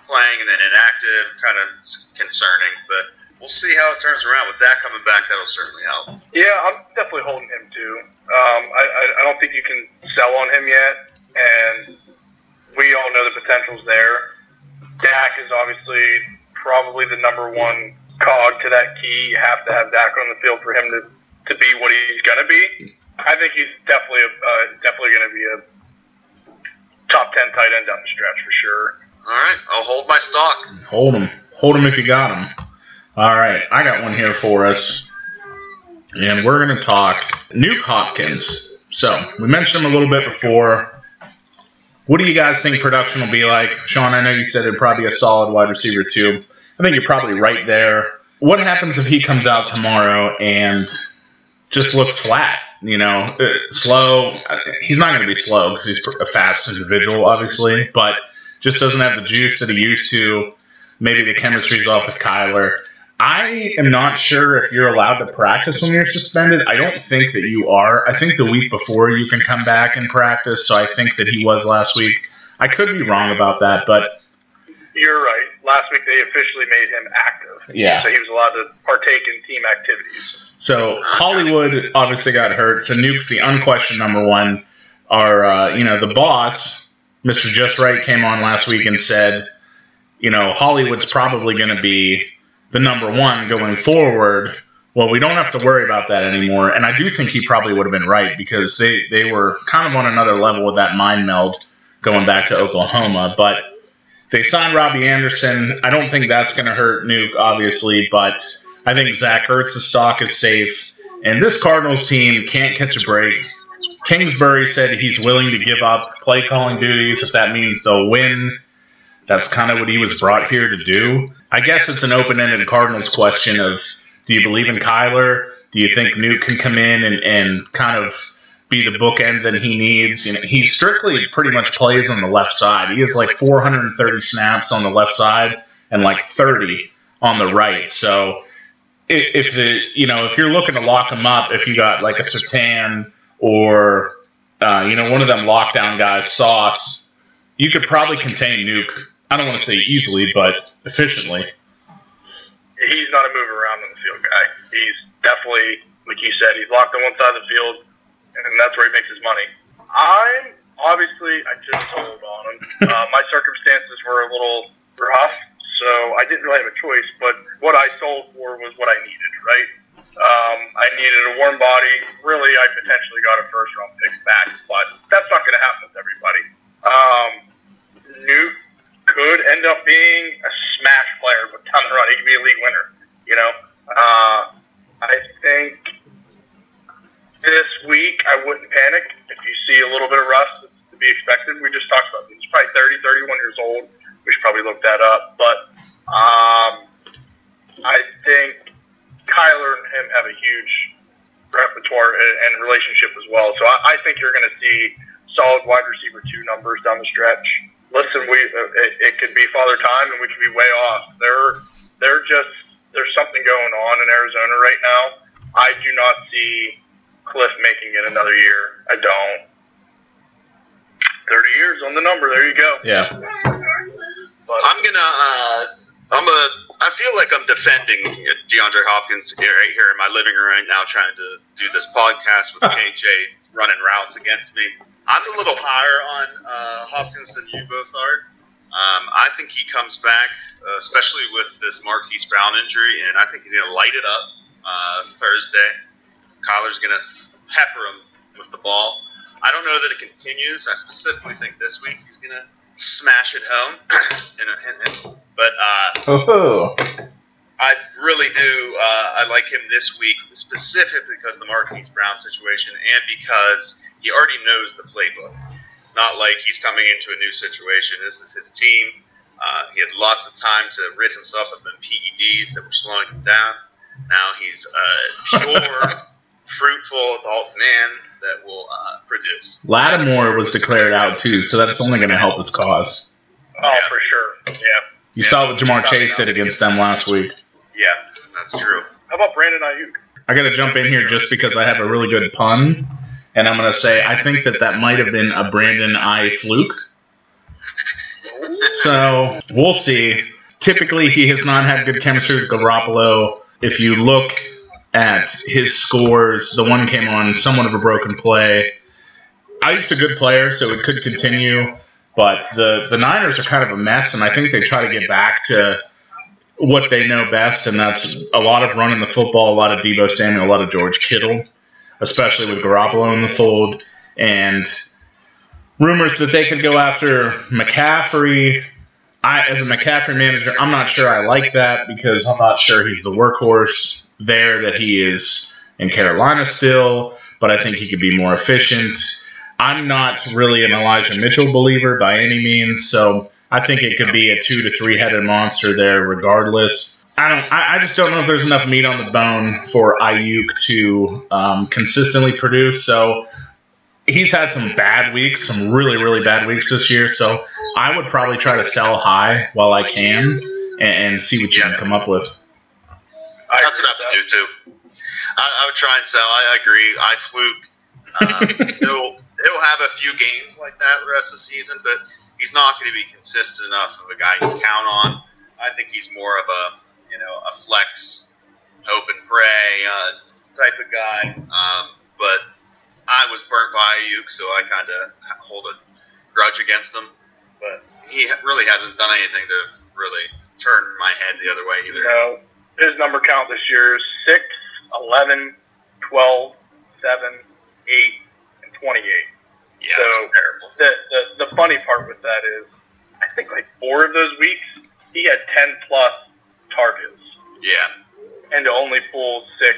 [0.06, 1.66] playing and then inactive, kind of
[2.18, 2.74] concerning.
[2.86, 5.26] But we'll see how it turns around with that coming back.
[5.30, 6.06] That'll certainly help.
[6.34, 7.94] Yeah, I'm definitely holding him too.
[8.30, 10.94] Um, I, I, I don't think you can sell on him yet,
[11.34, 11.98] and
[12.78, 14.38] we all know the potential's there.
[15.02, 19.32] Dak is obviously probably the number one cog to that key.
[19.32, 21.00] You have to have Dak on the field for him to,
[21.52, 22.94] to be what he's gonna be.
[23.18, 25.56] I think he's definitely a, uh, definitely gonna be a
[27.10, 28.84] top ten tight end down the stretch for sure.
[29.26, 30.56] All right, I'll hold my stock.
[30.88, 31.28] Hold him.
[31.56, 32.66] Hold him if you got him.
[33.16, 35.10] All right, I got one here for us.
[36.14, 38.84] And we're going to talk Nuke Hopkins.
[38.90, 41.02] So, we mentioned him a little bit before.
[42.06, 43.70] What do you guys think production will be like?
[43.86, 46.42] Sean, I know you said it'd probably be a solid wide receiver, too.
[46.80, 48.10] I think you're probably right there.
[48.38, 50.88] What happens if he comes out tomorrow and
[51.68, 52.58] just looks flat?
[52.80, 54.40] You know, uh, slow.
[54.80, 58.14] He's not going to be slow because he's a fast individual, obviously, but
[58.60, 60.54] just doesn't have the juice that he used to.
[61.00, 62.78] Maybe the chemistry's off with Kyler.
[63.18, 66.62] I am not sure if you're allowed to practice when you're suspended.
[66.66, 68.08] I don't think that you are.
[68.08, 71.28] I think the week before you can come back and practice, so I think that
[71.28, 72.16] he was last week.
[72.58, 74.19] I could be wrong about that, but
[75.00, 75.46] You're right.
[75.64, 78.02] Last week they officially made him active, yeah.
[78.02, 80.52] so he was allowed to partake in team activities.
[80.58, 82.82] So Hollywood obviously got hurt.
[82.82, 84.62] So Nuke's the unquestioned number one.
[85.08, 86.92] Our uh, you know the boss,
[87.24, 87.46] Mr.
[87.46, 89.48] Just Right, came on last week and said,
[90.18, 92.22] you know Hollywood's probably going to be
[92.72, 94.54] the number one going forward.
[94.92, 96.68] Well, we don't have to worry about that anymore.
[96.74, 99.88] And I do think he probably would have been right because they they were kind
[99.88, 101.66] of on another level with that mind meld
[102.02, 103.62] going back to Oklahoma, but.
[104.30, 105.80] They signed Robbie Anderson.
[105.82, 108.40] I don't think that's going to hurt Nuke, obviously, but
[108.86, 110.94] I think Zach Ertz's stock is safe.
[111.24, 113.44] And this Cardinals team can't catch a break.
[114.06, 118.58] Kingsbury said he's willing to give up play calling duties if that means they'll win.
[119.26, 121.32] That's kind of what he was brought here to do.
[121.52, 123.80] I guess it's an open ended Cardinals question of
[124.26, 125.50] do you believe in Kyler?
[125.72, 128.14] Do you think Nuke can come in and, and kind of
[128.70, 130.26] be the bookend that he needs?
[130.26, 132.94] You know, he strictly pretty much plays on the left side.
[132.94, 136.90] He has like 430 snaps on the left side and like 30
[137.20, 137.90] on the right.
[137.90, 138.42] So
[139.08, 142.18] if, the you know if you're looking to lock him up, if you got like
[142.18, 144.16] a Surtain or
[144.60, 147.02] uh, you know one of them lockdown guys, Sauce,
[147.56, 148.92] you could probably contain Nuke.
[149.30, 151.42] I don't want to say easily, but efficiently.
[151.42, 154.44] He's not a move around on the field guy.
[154.72, 157.76] He's definitely, like you said, he's locked on one side of the field,
[158.44, 159.46] and that's where he makes his money.
[159.90, 162.58] I'm obviously I just hold on him.
[162.90, 165.36] Uh, my circumstances were a little rough,
[165.78, 167.06] so I didn't really have a choice.
[167.20, 169.68] But what I sold for was what I needed, right?
[170.16, 171.96] Um, I needed a warm body.
[172.24, 175.80] Really, I potentially got a first round pick back, but that's not going to happen
[175.86, 176.44] with everybody.
[176.82, 177.30] Um,
[178.26, 178.58] Nuke
[179.06, 182.06] could end up being a smash player with ton of run.
[182.10, 182.84] He could be a league winner.
[183.28, 183.50] You know,
[183.86, 184.40] uh,
[185.04, 185.78] I think
[187.40, 191.10] this week I wouldn't panic if you see a little bit of rust to be
[191.10, 191.58] expected.
[191.58, 192.38] We just talked about it.
[192.38, 193.82] He's probably 30, 31 years old.
[194.22, 195.34] We should probably look that up.
[195.34, 195.74] But
[196.06, 196.72] um,
[197.82, 198.70] I think
[199.26, 200.72] Kyler and him have a huge
[201.50, 203.50] repertoire and, and relationship as well.
[203.58, 204.94] So I, I think you're going to see
[205.34, 207.46] solid wide receiver two numbers down the stretch.
[207.90, 211.10] Listen, we uh, it, it could be father time, and we could be way off.
[211.18, 211.50] They're
[211.98, 212.54] they're just
[212.94, 215.02] there's something going on in Arizona right now.
[215.58, 216.78] I do not see
[217.26, 218.86] Cliff making it another year.
[218.90, 219.49] I don't.
[221.30, 222.26] Thirty years on the number.
[222.28, 222.70] There you go.
[222.82, 223.06] Yeah.
[223.14, 224.98] But I'm gonna.
[224.98, 225.66] Uh,
[226.10, 226.40] I'm a.
[226.82, 228.02] I feel like I'm defending
[228.50, 231.86] DeAndre Hopkins here, right here in my living room right now, trying to do this
[231.94, 233.06] podcast with KJ
[233.54, 234.64] running routes against me.
[235.06, 238.26] I'm a little higher on uh, Hopkins than you both are.
[238.70, 240.30] Um, I think he comes back,
[240.62, 244.06] uh, especially with this Marquise Brown injury, and I think he's going to light it
[244.06, 244.24] up
[244.62, 245.70] uh, Thursday.
[246.46, 247.02] Kyler's going to
[247.50, 247.98] pepper him
[248.38, 249.02] with the ball.
[249.42, 250.68] I don't know that it continues.
[250.70, 253.76] I specifically think this week he's going to smash it home.
[255.36, 256.76] but uh, Oh.
[257.60, 258.76] I really do.
[258.80, 263.82] Uh, I like him this week specifically because of the Marquise Brown situation and because
[264.00, 265.36] he already knows the playbook.
[265.82, 267.98] It's not like he's coming into a new situation.
[268.02, 269.04] This is his team.
[269.40, 273.08] Uh, he had lots of time to rid himself of the PEDs that were slowing
[273.08, 273.54] him down.
[274.08, 275.92] Now he's a pure,
[276.58, 277.88] fruitful adult man
[278.20, 279.64] that will uh, produce.
[279.68, 283.10] Lattimore was declared out too, so that's only going to help his cause.
[283.58, 283.88] Oh, Yeah.
[283.88, 284.54] for sure.
[284.54, 284.54] Yeah.
[285.14, 285.28] You Yeah.
[285.28, 287.32] saw what Ja'Marr Chase did against them last week.
[287.76, 287.86] Yeah,
[288.34, 288.82] that's true.
[289.08, 289.92] How about Brandon Aiyuk?
[290.28, 292.86] I got to jump in here just because I have a really good pun,
[293.34, 296.30] and I'm going to say I think that that might have been a Brandon I
[296.36, 296.72] fluke.
[298.74, 300.22] So we'll see.
[300.60, 303.40] Typically, he has not had good chemistry with Garoppolo.
[303.62, 304.32] If you look
[304.92, 308.72] at his scores, the one came on somewhat of a broken play.
[309.62, 311.76] Ike's a good player, so it could continue.
[312.16, 314.98] But the, the Niners are kind of a mess, and I think they try to
[314.98, 315.78] get back to
[316.56, 319.84] what they know best, and that's a lot of running the football, a lot of
[319.84, 321.44] Deebo Samuel, a lot of George Kittle,
[322.00, 323.82] especially with Garoppolo in the fold,
[324.18, 324.66] and
[325.78, 328.62] rumors that they could go after McCaffrey.
[329.22, 332.86] I, as a McCaffrey manager, I'm not sure I like that because I'm not sure
[332.86, 338.00] he's the workhorse there that he is in Carolina still, but I think he could
[338.00, 338.98] be more efficient.
[339.58, 344.12] I'm not really an Elijah Mitchell believer by any means, so I think it could
[344.12, 346.96] be a two to three headed monster there, regardless.
[347.18, 347.52] I don't.
[347.52, 351.26] I, I just don't know if there's enough meat on the bone for Aiyuk to
[351.30, 352.86] um, consistently produce.
[352.86, 353.26] So
[354.06, 357.08] he's had some bad weeks, some really really bad weeks this year.
[357.08, 357.44] So
[357.76, 360.40] I would probably try to sell high while I can
[360.80, 362.39] and, and see what you can come up with.
[363.50, 364.46] I That's what I with would do too.
[365.36, 366.22] I, I would try and sell.
[366.22, 366.90] I agree.
[366.98, 367.62] I fluke.
[368.20, 368.48] Um,
[368.78, 371.98] he'll he'll have a few games like that the rest of the season, but
[372.38, 375.22] he's not going to be consistent enough of a guy you can count on.
[375.60, 376.62] I think he's more of a
[377.10, 378.30] you know a flex,
[378.86, 380.10] hope and pray uh,
[380.54, 381.34] type of guy.
[381.36, 381.84] Um,
[382.18, 382.40] but
[383.08, 385.74] I was burnt by Aiyuk, so I kind of hold a
[386.34, 387.10] grudge against him.
[387.58, 389.58] But he really hasn't done anything to
[389.98, 390.26] really
[390.58, 392.00] turn my head the other way either.
[392.04, 392.38] know,
[392.80, 394.40] his number count this year is 6,
[395.00, 395.54] 11,
[396.08, 396.52] 12,
[397.00, 397.44] 7, 8,
[398.64, 399.04] and 28.
[399.80, 400.68] Yeah, So- it's terrible.
[400.78, 402.66] The, the, the funny part with that is,
[403.20, 406.12] I think like four of those weeks, he had 10 plus
[406.74, 407.20] targets.
[407.62, 408.56] Yeah.
[408.56, 409.76] And to only pull six,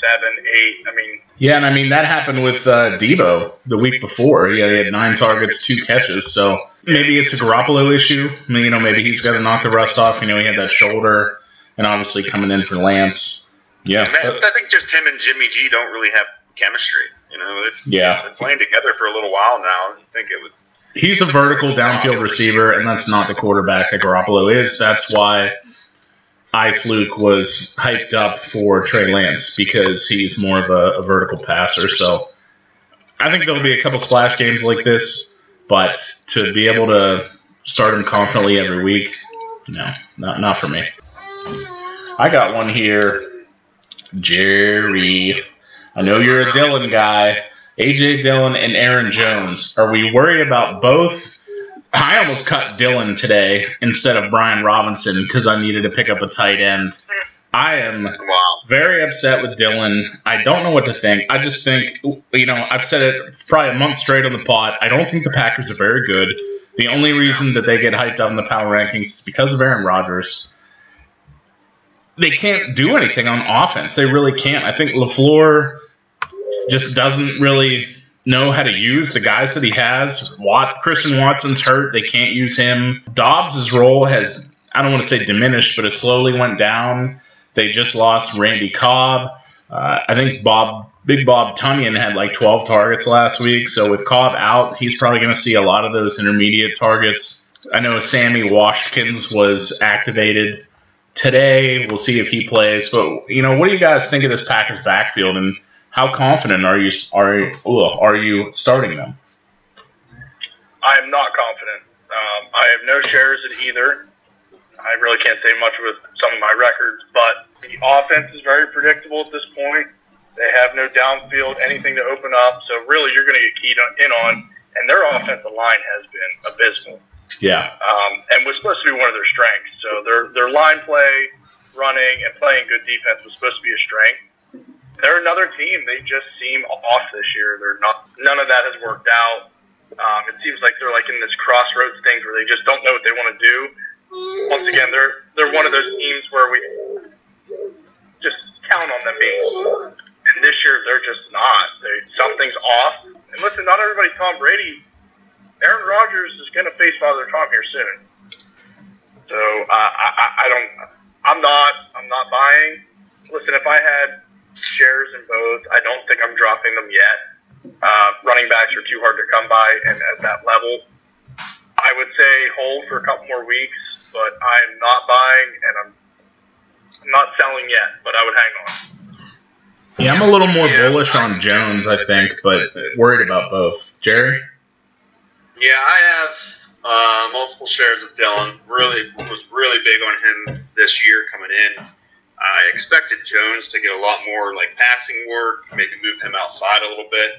[0.00, 0.76] seven, eight.
[0.86, 4.50] I mean, Yeah, and I mean that happened with uh, Deebo the week before.
[4.50, 6.32] Yeah, he had nine targets, two catches.
[6.32, 8.28] So maybe it's a Garoppolo issue.
[8.30, 10.20] I mean, you know, maybe he's got to knock the rust off.
[10.22, 11.38] You know, he had that shoulder,
[11.76, 13.50] and obviously coming in for Lance.
[13.84, 17.02] Yeah, I think just him and Jimmy G don't really have chemistry.
[17.30, 18.22] You know, they've yeah.
[18.22, 19.98] been playing together for a little while now.
[19.98, 20.52] You think it would?
[20.94, 24.78] He's a vertical downfield receiver, and that's not the quarterback that Garoppolo is.
[24.78, 25.50] That's why
[26.52, 31.44] I Fluke was hyped up for Trey Lance because he's more of a, a vertical
[31.44, 31.88] passer.
[31.88, 32.28] So
[33.18, 35.34] I think there'll be a couple splash games like this,
[35.68, 35.98] but
[36.28, 37.30] to be able to
[37.64, 39.08] start him confidently every week,
[39.66, 40.84] no, not not for me.
[41.46, 43.44] I got one here,
[44.20, 45.42] Jerry.
[45.94, 47.38] I know you're a Dillon guy.
[47.78, 49.74] AJ Dillon and Aaron Jones.
[49.76, 51.38] Are we worried about both?
[51.92, 56.22] I almost cut Dillon today instead of Brian Robinson because I needed to pick up
[56.22, 57.04] a tight end.
[57.52, 58.08] I am
[58.68, 60.18] very upset with Dillon.
[60.24, 61.30] I don't know what to think.
[61.30, 62.00] I just think,
[62.32, 64.74] you know, I've said it probably a month straight on the pod.
[64.80, 66.28] I don't think the Packers are very good.
[66.76, 69.60] The only reason that they get hyped up in the power rankings is because of
[69.60, 70.48] Aaron Rodgers.
[72.16, 73.94] They can't do anything on offense.
[73.94, 74.64] They really can't.
[74.64, 75.78] I think LaFleur
[76.68, 77.94] just doesn't really
[78.26, 80.36] know how to use the guys that he has.
[80.40, 81.92] Watt, Christian Watson's hurt.
[81.92, 83.02] They can't use him.
[83.12, 87.20] Doubs' role has, I don't want to say diminished, but it slowly went down.
[87.54, 89.30] They just lost Randy Cobb.
[89.70, 93.68] Uh, I think Bob, Big Bob Tonyan had like 12 targets last week.
[93.68, 97.42] So with Cobb out, he's probably going to see a lot of those intermediate targets.
[97.72, 100.66] I know Sammy Watkins was activated
[101.14, 101.86] today.
[101.86, 102.88] We'll see if he plays.
[102.90, 105.56] But you know, what do you guys think of this Packers backfield, and
[105.90, 109.16] how confident are you are are you starting them?
[110.82, 111.82] I am not confident.
[112.12, 114.06] Um, I have no shares in either.
[114.78, 118.68] I really can't say much with some of my records, but the offense is very
[118.68, 119.88] predictable at this point.
[120.36, 123.78] They have no downfield, anything to open up, so really you're going to get keyed
[124.04, 124.44] in on,
[124.76, 127.00] and their offensive line has been abysmal.
[127.40, 129.72] Yeah, um, and was supposed to be one of their strengths.
[129.82, 131.32] So their their line play,
[131.74, 134.22] running, and playing good defense was supposed to be a strength.
[135.02, 135.82] They're another team.
[135.84, 137.58] They just seem off this year.
[137.58, 138.06] They're not.
[138.22, 139.50] None of that has worked out.
[139.98, 142.94] Um, it seems like they're like in this crossroads things where they just don't know
[142.94, 143.56] what they want to do.
[144.50, 146.58] once again, they're they're one of those teams where we
[148.22, 148.38] just
[148.70, 149.92] count on them being.
[150.24, 151.66] And this year, they're just not.
[151.82, 152.94] They, something's off.
[153.12, 154.83] And listen, not everybody's Tom Brady.
[155.64, 157.96] Aaron Rodgers is going to face Father Tom here soon.
[159.28, 160.70] So uh, I, I, I don't.
[161.24, 161.72] I'm not.
[161.96, 162.84] I'm not buying.
[163.32, 164.20] Listen, if I had
[164.52, 167.18] shares in both, I don't think I'm dropping them yet.
[167.80, 170.84] Uh, running backs are too hard to come by, and at that level,
[171.80, 173.80] I would say hold for a couple more weeks.
[174.12, 175.92] But I'm not buying, and I'm
[177.08, 178.04] not selling yet.
[178.04, 178.94] But I would hang on.
[179.96, 183.92] Yeah, I'm a little more bullish on Jones, I think, but worried about both.
[184.00, 184.42] Jerry?
[185.56, 186.30] Yeah, I have
[186.84, 188.60] uh, multiple shares of Dillon.
[188.68, 190.14] Really was really big on
[190.58, 191.84] him this year coming in.
[191.84, 196.82] I expected Jones to get a lot more like passing work, maybe move him outside
[196.82, 197.30] a little bit,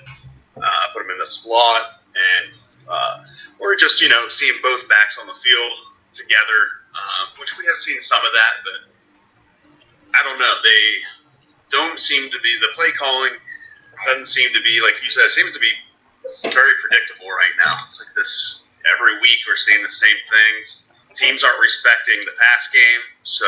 [0.58, 2.54] uh, put him in the slot, and
[2.90, 3.24] uh,
[3.60, 5.74] or just you know seeing both backs on the field
[6.14, 6.62] together,
[6.96, 8.80] uh, which we have seen some of that, but
[10.20, 10.54] I don't know.
[10.64, 10.84] They
[11.70, 13.32] don't seem to be the play calling
[14.06, 15.26] doesn't seem to be like you said.
[15.26, 15.72] It seems to be
[16.52, 17.78] very predictable right now.
[17.88, 20.88] It's like this every week we're seeing the same things.
[21.14, 23.48] Teams aren't respecting the pass game, so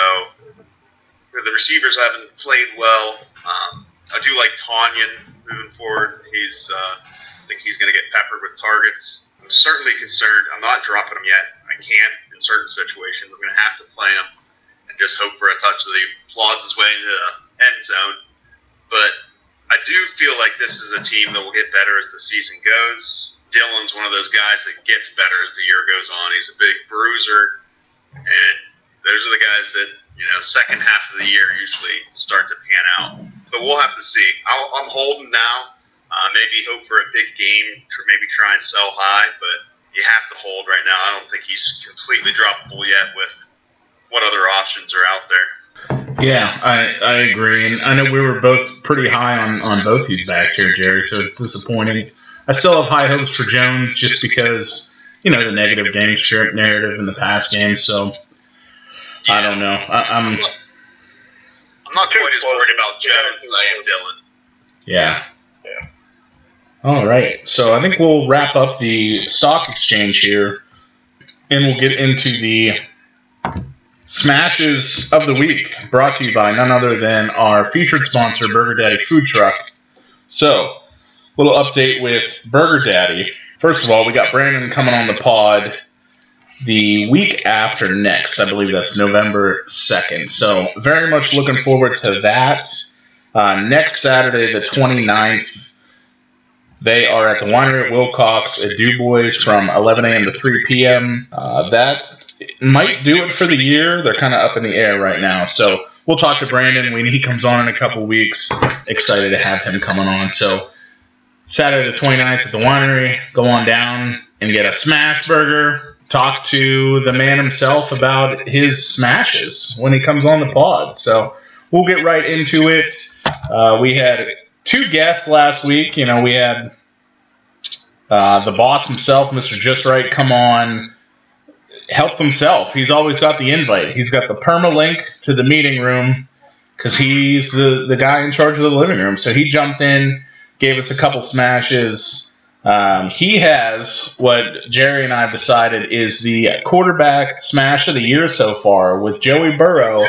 [1.33, 3.19] the receivers haven't played well.
[3.43, 6.23] Um, I do like Tonyan moving forward.
[6.31, 9.29] He's uh, I think he's going to get peppered with targets.
[9.43, 10.47] I'm certainly concerned.
[10.55, 11.59] I'm not dropping him yet.
[11.67, 13.31] I can't in certain situations.
[13.31, 14.27] I'm going to have to play him
[14.89, 17.27] and just hope for a touch that he plods his way into the
[17.63, 18.17] end zone.
[18.91, 19.11] But
[19.69, 22.57] I do feel like this is a team that will get better as the season
[22.63, 23.33] goes.
[23.51, 26.31] Dillon's one of those guys that gets better as the year goes on.
[26.35, 27.63] He's a big bruiser,
[28.15, 28.55] and
[29.03, 29.89] those are the guys that
[30.19, 33.11] you know second half of the year usually start to pan out.
[33.51, 34.27] But we'll have to see.
[34.47, 35.79] I'll, I'm holding now.
[36.11, 37.83] Uh, maybe hope for a big game.
[38.07, 39.57] Maybe try and sell high, but
[39.95, 40.95] you have to hold right now.
[40.95, 43.35] I don't think he's completely droppable yet with
[44.11, 45.56] what other options are out there.
[46.19, 47.71] Yeah, I, I agree.
[47.71, 51.03] And I know we were both pretty high on, on both these backs here, Jerry,
[51.03, 52.09] so it's disappointing.
[52.47, 54.89] I still have high hopes for Jones just because,
[55.23, 57.83] you know, the negative game script narrative in the past games.
[57.83, 58.13] So
[59.27, 59.73] I don't know.
[59.73, 64.15] I, I'm, I'm not quite as worried about Jones as I am Dillon.
[64.85, 65.23] yeah.
[65.65, 65.87] Yeah.
[66.83, 67.39] All right.
[67.47, 70.61] So I think we'll wrap up the stock exchange here
[71.49, 72.77] and we'll get into the
[74.07, 78.81] smashes of the week brought to you by none other than our featured sponsor, Burger
[78.81, 79.71] Daddy Food Truck.
[80.29, 80.77] So,
[81.37, 83.31] little update with Burger Daddy.
[83.59, 85.77] First of all, we got Brandon coming on the pod
[86.65, 88.39] the week after next.
[88.39, 90.31] I believe that's November 2nd.
[90.31, 92.69] So, very much looking forward to that.
[93.35, 95.73] Uh, next Saturday, the 29th,
[96.81, 100.25] they are at the winery at Wilcox at Dubois from 11 a.m.
[100.25, 101.27] to 3 p.m.
[101.31, 102.16] Uh, that
[102.61, 104.03] might do it for the year.
[104.03, 105.45] They're kind of up in the air right now.
[105.45, 108.51] So we'll talk to Brandon when he comes on in a couple weeks.
[108.87, 110.29] Excited to have him coming on.
[110.29, 110.69] So
[111.45, 115.97] Saturday the 29th at the winery, go on down and get a smash burger.
[116.09, 120.97] Talk to the man himself about his smashes when he comes on the pod.
[120.97, 121.35] So
[121.71, 122.95] we'll get right into it.
[123.25, 124.27] Uh, we had
[124.63, 125.97] two guests last week.
[125.97, 126.71] You know, we had
[128.09, 129.59] uh, the boss himself, Mr.
[129.59, 130.93] Just Right, come on,
[131.89, 132.73] help himself.
[132.73, 133.95] He's always got the invite.
[133.95, 136.27] He's got the permalink to the meeting room
[136.75, 139.17] because he's the, the guy in charge of the living room.
[139.17, 140.23] So he jumped in,
[140.59, 142.31] gave us a couple smashes.
[142.63, 148.01] Um, he has what Jerry and I have decided is the quarterback smash of the
[148.01, 150.05] year so far with Joey Burrow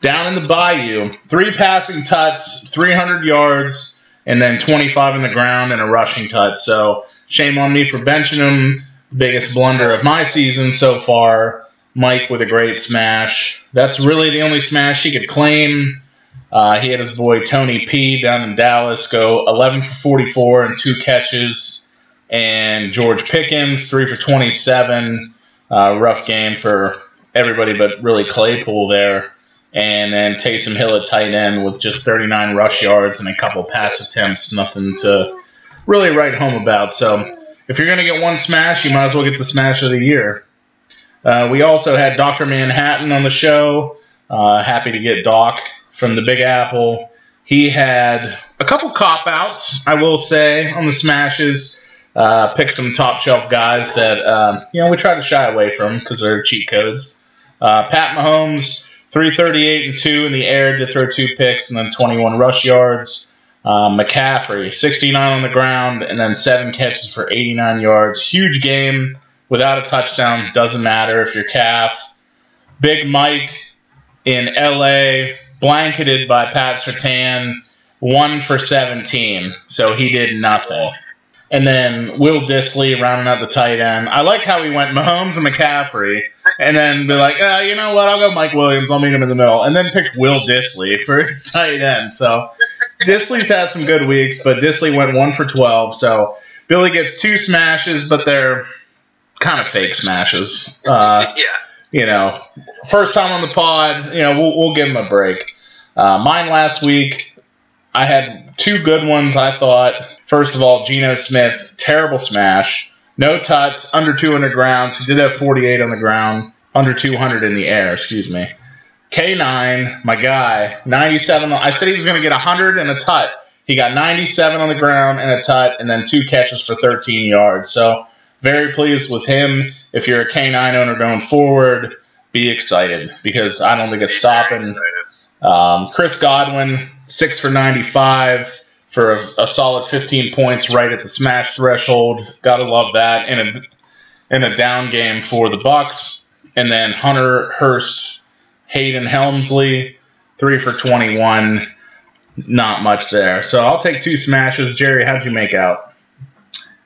[0.00, 1.14] down in the bayou.
[1.28, 6.58] Three passing tuts, 300 yards, and then 25 in the ground and a rushing tut.
[6.58, 8.84] So shame on me for benching him.
[9.16, 11.66] Biggest blunder of my season so far.
[11.94, 13.60] Mike with a great smash.
[13.72, 16.00] That's really the only smash he could claim.
[16.50, 20.78] Uh, he had his boy Tony P down in Dallas go 11 for 44 and
[20.78, 21.88] two catches.
[22.30, 25.34] And George Pickens, 3 for 27.
[25.70, 27.00] Uh, rough game for
[27.34, 29.32] everybody but really Claypool there.
[29.74, 33.64] And then Taysom Hill at tight end with just 39 rush yards and a couple
[33.64, 34.52] pass attempts.
[34.52, 35.38] Nothing to
[35.86, 36.92] really write home about.
[36.92, 37.38] So
[37.68, 39.90] if you're going to get one smash, you might as well get the smash of
[39.90, 40.44] the year.
[41.24, 42.46] Uh, we also had Dr.
[42.46, 43.96] Manhattan on the show.
[44.28, 45.60] Uh, happy to get Doc
[45.96, 47.10] from the Big Apple.
[47.44, 51.78] He had a couple cop outs, I will say, on the smashes.
[52.14, 55.74] Uh, picked some top shelf guys that um, you know we try to shy away
[55.74, 57.14] from because they're cheat codes.
[57.60, 61.90] Uh, Pat Mahomes, 338 and two in the air, did throw two picks and then
[61.90, 63.26] 21 rush yards.
[63.64, 68.20] Uh, McCaffrey, 69 on the ground and then seven catches for 89 yards.
[68.20, 69.16] Huge game
[69.48, 70.50] without a touchdown.
[70.52, 71.92] Doesn't matter if you're calf.
[72.80, 73.52] Big Mike
[74.24, 77.60] in LA, blanketed by Pat Surtain,
[78.00, 79.54] one for 17.
[79.68, 80.90] So he did nothing.
[81.52, 84.08] And then Will Dissly rounding out the tight end.
[84.08, 86.22] I like how he went Mahomes and McCaffrey,
[86.58, 88.08] and then be like, uh, you know what?
[88.08, 88.90] I'll go Mike Williams.
[88.90, 92.14] I'll meet him in the middle, and then picked Will Dissly for his tight end.
[92.14, 92.50] So
[93.04, 95.96] Dissly's had some good weeks, but Dissly went one for 12.
[95.96, 96.36] So
[96.68, 98.66] Billy gets two smashes, but they're
[99.40, 100.80] kind of fake smashes.
[100.86, 101.44] Uh, yeah.
[101.90, 102.42] you know,
[102.90, 105.52] first time on the pod, you know, we'll, we'll give him a break.
[105.96, 107.34] Uh, mine last week,
[107.94, 109.94] I had two good ones, I thought.
[110.26, 112.90] First of all, Geno Smith, terrible smash.
[113.18, 114.96] No tuts, under 200 grounds.
[114.96, 118.50] He did have 48 on the ground, under 200 in the air, excuse me.
[119.12, 121.52] K9, my guy, 97.
[121.52, 123.30] I said he was going to get 100 and a tut.
[123.66, 127.26] He got 97 on the ground and a tut, and then two catches for 13
[127.26, 127.70] yards.
[127.70, 128.06] So,
[128.40, 129.72] very pleased with him.
[129.92, 131.94] If you're a K9 owner going forward,
[132.32, 134.74] be excited because I don't think it's stopping.
[135.42, 138.52] Um, Chris Godwin, six for 95
[138.90, 142.26] for a, a, solid 15 points right at the smash threshold.
[142.42, 143.28] Gotta love that.
[143.28, 146.22] In a in a down game for the Bucs,
[146.56, 148.21] and then Hunter Hurst,
[148.72, 149.98] Hayden Helmsley,
[150.38, 151.66] three for 21.
[152.48, 153.42] Not much there.
[153.42, 154.74] So I'll take two smashes.
[154.76, 155.92] Jerry, how'd you make out?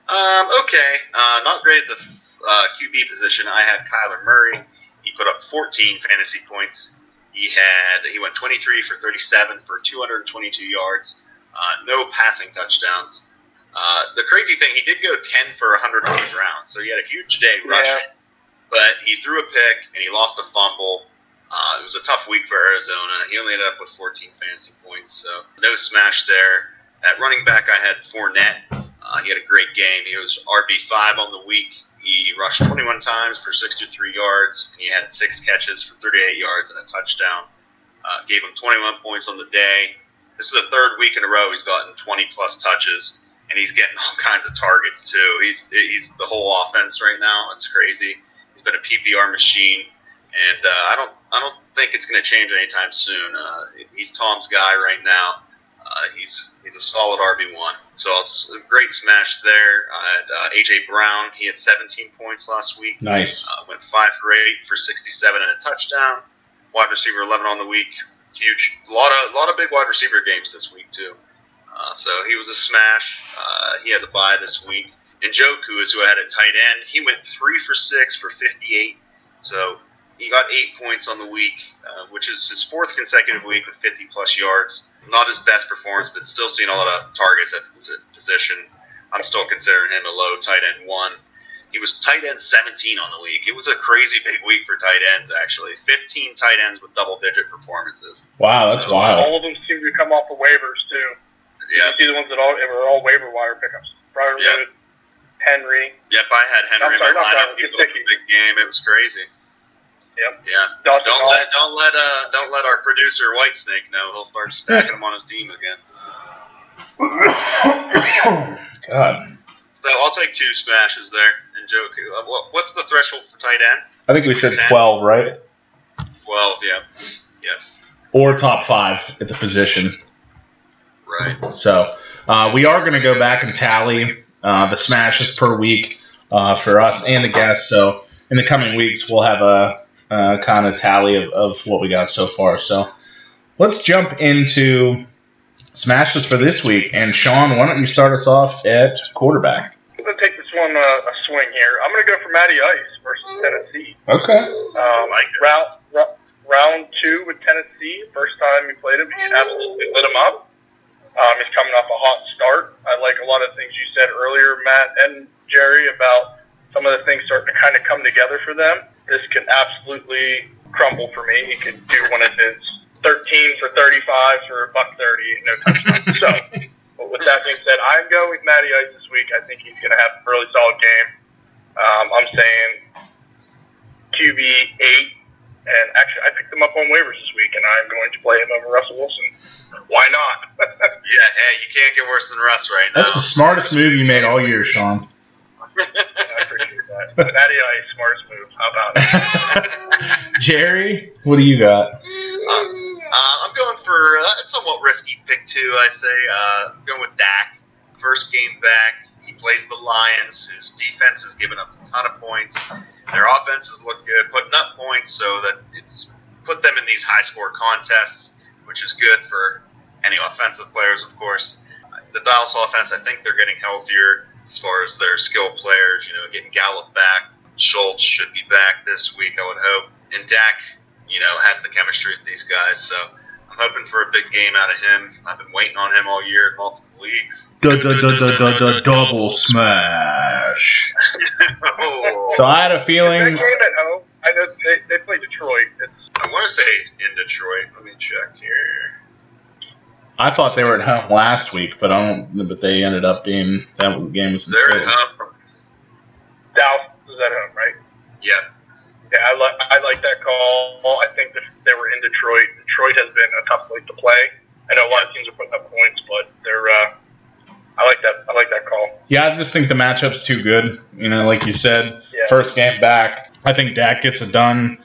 [0.09, 0.95] Um, okay.
[1.15, 2.05] Uh, not great at the
[2.47, 3.47] uh, QB position.
[3.47, 4.65] I had Kyler Murray.
[5.03, 6.97] He put up 14 fantasy points.
[7.33, 11.23] He had he went 23 for 37 for 222 yards.
[11.55, 13.29] Uh, no passing touchdowns.
[13.77, 16.91] Uh, the crazy thing, he did go 10 for 100 on the ground, so he
[16.91, 18.11] had a huge day rushing.
[18.11, 18.17] Yeah.
[18.71, 21.07] But he threw a pick and he lost a fumble.
[21.57, 23.25] Uh, it was a tough week for Arizona.
[23.31, 26.77] He only ended up with 14 fantasy points, so no smash there.
[27.01, 28.61] At running back, I had Fournette.
[28.69, 30.05] Uh, he had a great game.
[30.05, 31.73] He was RB5 on the week.
[32.05, 36.71] He rushed 21 times for 63 yards, and he had six catches for 38 yards
[36.71, 37.49] and a touchdown.
[38.05, 39.97] Uh, gave him 21 points on the day.
[40.37, 43.73] This is the third week in a row he's gotten 20 plus touches, and he's
[43.73, 45.39] getting all kinds of targets too.
[45.43, 47.49] He's he's the whole offense right now.
[47.53, 48.17] It's crazy.
[48.53, 49.81] He's been a PPR machine,
[50.37, 53.35] and uh, I don't I don't think it's going to change anytime soon.
[53.35, 53.65] Uh,
[53.95, 55.43] he's Tom's guy right now.
[55.85, 57.75] Uh, he's he's a solid RB one.
[57.95, 59.87] So it's a great smash there.
[59.95, 63.01] Uh, AJ Brown, he had 17 points last week.
[63.01, 63.47] Nice.
[63.47, 66.23] Uh, went five for eight for 67 and a touchdown.
[66.75, 67.87] Wide receiver 11 on the week
[68.39, 68.79] huge.
[68.89, 71.15] A lot of a lot of big wide receiver games this week too.
[71.75, 73.21] Uh, so he was a smash.
[73.39, 74.93] Uh, he has a bye this week.
[75.23, 76.85] And Njoku is who I had at tight end.
[76.91, 78.97] He went three for six for 58.
[79.41, 79.77] So
[80.19, 83.77] he got eight points on the week, uh, which is his fourth consecutive week with
[83.77, 84.89] 50 plus yards.
[85.09, 88.57] Not his best performance, but still seeing a lot of targets at the position.
[89.13, 91.13] I'm still considering him a low tight end one.
[91.73, 93.45] He was tight end 17 on the week.
[93.45, 95.77] It was a crazy big week for tight ends, actually.
[95.85, 98.25] 15 tight ends with double digit performances.
[98.39, 99.21] Wow, that's so, wild.
[99.21, 101.09] All of them seem to come off the waivers, too.
[101.69, 101.91] Yeah.
[101.91, 103.93] You see the ones that all were all waiver wire pickups.
[104.15, 104.71] Brian yeah.
[105.43, 105.93] Henry.
[106.11, 107.59] Yep, I had Henry in my lineup.
[107.59, 108.55] He put a big game.
[108.57, 109.27] It was crazy.
[110.17, 110.47] Yep.
[110.47, 110.67] Yeah.
[110.85, 114.13] Dawson don't let don't let uh don't let our producer Whitesnake know.
[114.13, 115.77] He'll start stacking them on his team again.
[118.89, 119.39] God.
[119.83, 121.33] So I'll take two smashes there.
[121.67, 122.19] Njoku.
[122.19, 123.81] Uh, what's the threshold for tight end?
[124.09, 125.41] I think we said 12, right?
[125.97, 126.83] 12, yeah.
[127.43, 127.51] Yeah.
[128.13, 130.01] Or top five at the position.
[131.21, 131.55] Right.
[131.55, 131.97] So
[132.29, 135.99] uh, we are going to go back and tally uh, the smashes per week
[136.31, 137.69] uh, for us and the guests.
[137.69, 141.81] So in the coming weeks, we'll have a, a kind of tally of, of what
[141.81, 142.59] we got so far.
[142.59, 142.89] So
[143.59, 145.05] let's jump into
[145.73, 146.91] smashes for this week.
[146.93, 149.77] And Sean, why don't you start us off at quarterback?
[149.99, 151.73] I'm going to take this one uh, a swing here.
[151.85, 153.97] I'm going to go for Matty Ice versus Tennessee.
[154.09, 154.43] Okay.
[154.47, 155.67] Um, like round,
[156.47, 158.05] round two with Tennessee.
[158.15, 160.49] First time he played him, he absolutely lit him up.
[161.17, 162.65] Um, he's coming off a hot start.
[162.85, 166.45] I like a lot of things you said earlier, Matt and Jerry, about
[166.77, 168.85] some of the things starting to kind of come together for them.
[169.09, 171.47] This can absolutely crumble for me.
[171.47, 172.59] He could do one of his
[173.03, 173.23] 13
[173.61, 176.03] for 35 for a buck 30, no touchdown.
[176.21, 176.31] so
[176.97, 179.29] but with that being said, I'm going with Matty Ice this week.
[179.31, 181.09] I think he's going to have a really solid game.
[181.77, 182.71] Um, I'm saying
[184.17, 184.41] QB
[184.81, 185.11] eight,
[185.69, 188.41] and actually I picked him up on waivers this week, and I'm going to play
[188.41, 189.29] him over Russell Wilson.
[189.93, 190.57] Why not?
[190.59, 193.03] yeah, hey, you can't get worse than Russ right now.
[193.05, 195.07] That's the smartest move you made all year, Sean.
[195.79, 197.17] I appreciate that.
[197.17, 198.49] Matty Ice, smartest move.
[198.57, 199.71] How about it?
[200.41, 201.95] Jerry, what do you got?
[201.95, 205.77] Um, uh, I'm going for uh, a somewhat risky pick too.
[205.81, 207.59] I say uh, I'm going with Dak.
[207.99, 212.21] First game back, he plays the Lions, whose defense has given up a ton of
[212.21, 212.59] points.
[213.11, 216.13] Their offenses look good, putting up points, so that it's
[216.45, 218.33] put them in these high score contests,
[218.67, 219.63] which is good for
[220.05, 221.59] any offensive players, of course.
[222.13, 226.09] The Dallas offense, I think they're getting healthier as far as their skill players.
[226.09, 227.31] You know, getting Gallup back.
[227.57, 229.91] Schultz should be back this week, I would hope.
[230.13, 230.61] And Dak,
[231.09, 232.95] you know, has the chemistry with these guys, so
[233.51, 235.17] I'm hoping for a big game out of him.
[235.25, 237.53] I've been waiting on him all year in multiple leagues.
[238.83, 240.93] Double smash.
[242.37, 243.21] So I had a feeling.
[243.21, 245.69] game at home, I know they, they play Detroit.
[245.81, 247.67] It's, I want to say it's in Detroit.
[247.75, 249.01] Let me check here.
[250.19, 252.49] I thought they were at home last week, but I don't.
[252.49, 255.33] But they ended up being that was the game was in They're at home.
[256.55, 257.75] Dallas is at home, right?
[258.23, 258.33] Yeah.
[259.13, 260.81] Yeah, I like I like that call.
[261.01, 262.49] I think that they were in Detroit.
[262.67, 264.19] Detroit has been a tough place to play.
[264.71, 266.69] I know a lot of teams are putting up points, but they're.
[266.69, 266.95] Uh,
[267.79, 268.25] I like that.
[268.29, 268.99] I like that call.
[269.09, 270.81] Yeah, I just think the matchup's too good.
[270.97, 272.25] You know, like you said, Yeah.
[272.29, 273.33] first game back.
[273.45, 274.79] I think Dak gets it done.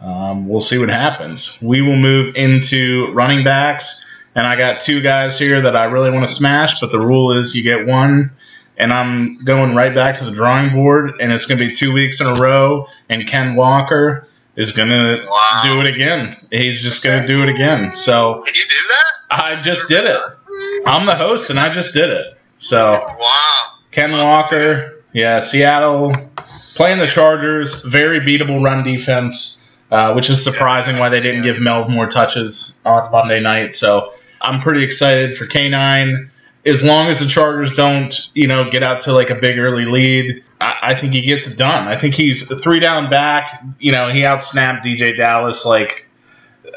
[0.00, 1.58] Um, we'll see what happens.
[1.60, 4.04] We will move into running backs,
[4.38, 7.36] and I got two guys here that I really want to smash, but the rule
[7.36, 8.30] is you get one,
[8.76, 11.92] and I'm going right back to the drawing board, and it's going to be two
[11.92, 15.60] weeks in a row, and Ken Walker is going to Wow.
[15.64, 16.36] do it again.
[16.52, 17.94] He's just going to do it again.
[17.96, 19.06] So Can you do that?
[19.30, 20.20] I just did it.
[20.86, 22.38] I'm the host, and I just did it.
[22.58, 22.92] So.
[23.18, 23.64] Wow.
[23.90, 26.12] Ken Walker, yeah, Seattle
[26.76, 29.58] playing the Chargers, very beatable run defense,
[29.90, 33.74] uh, which is surprising why they didn't give Melv more touches on Monday night.
[33.74, 36.28] So I'm pretty excited for K9.
[36.66, 39.86] As long as the Chargers don't, you know, get out to like a big early
[39.86, 41.88] lead, I, I think he gets it done.
[41.88, 43.62] I think he's three down back.
[43.78, 45.64] You know, he outsnapped DeeJay Dallas.
[45.64, 46.06] Like,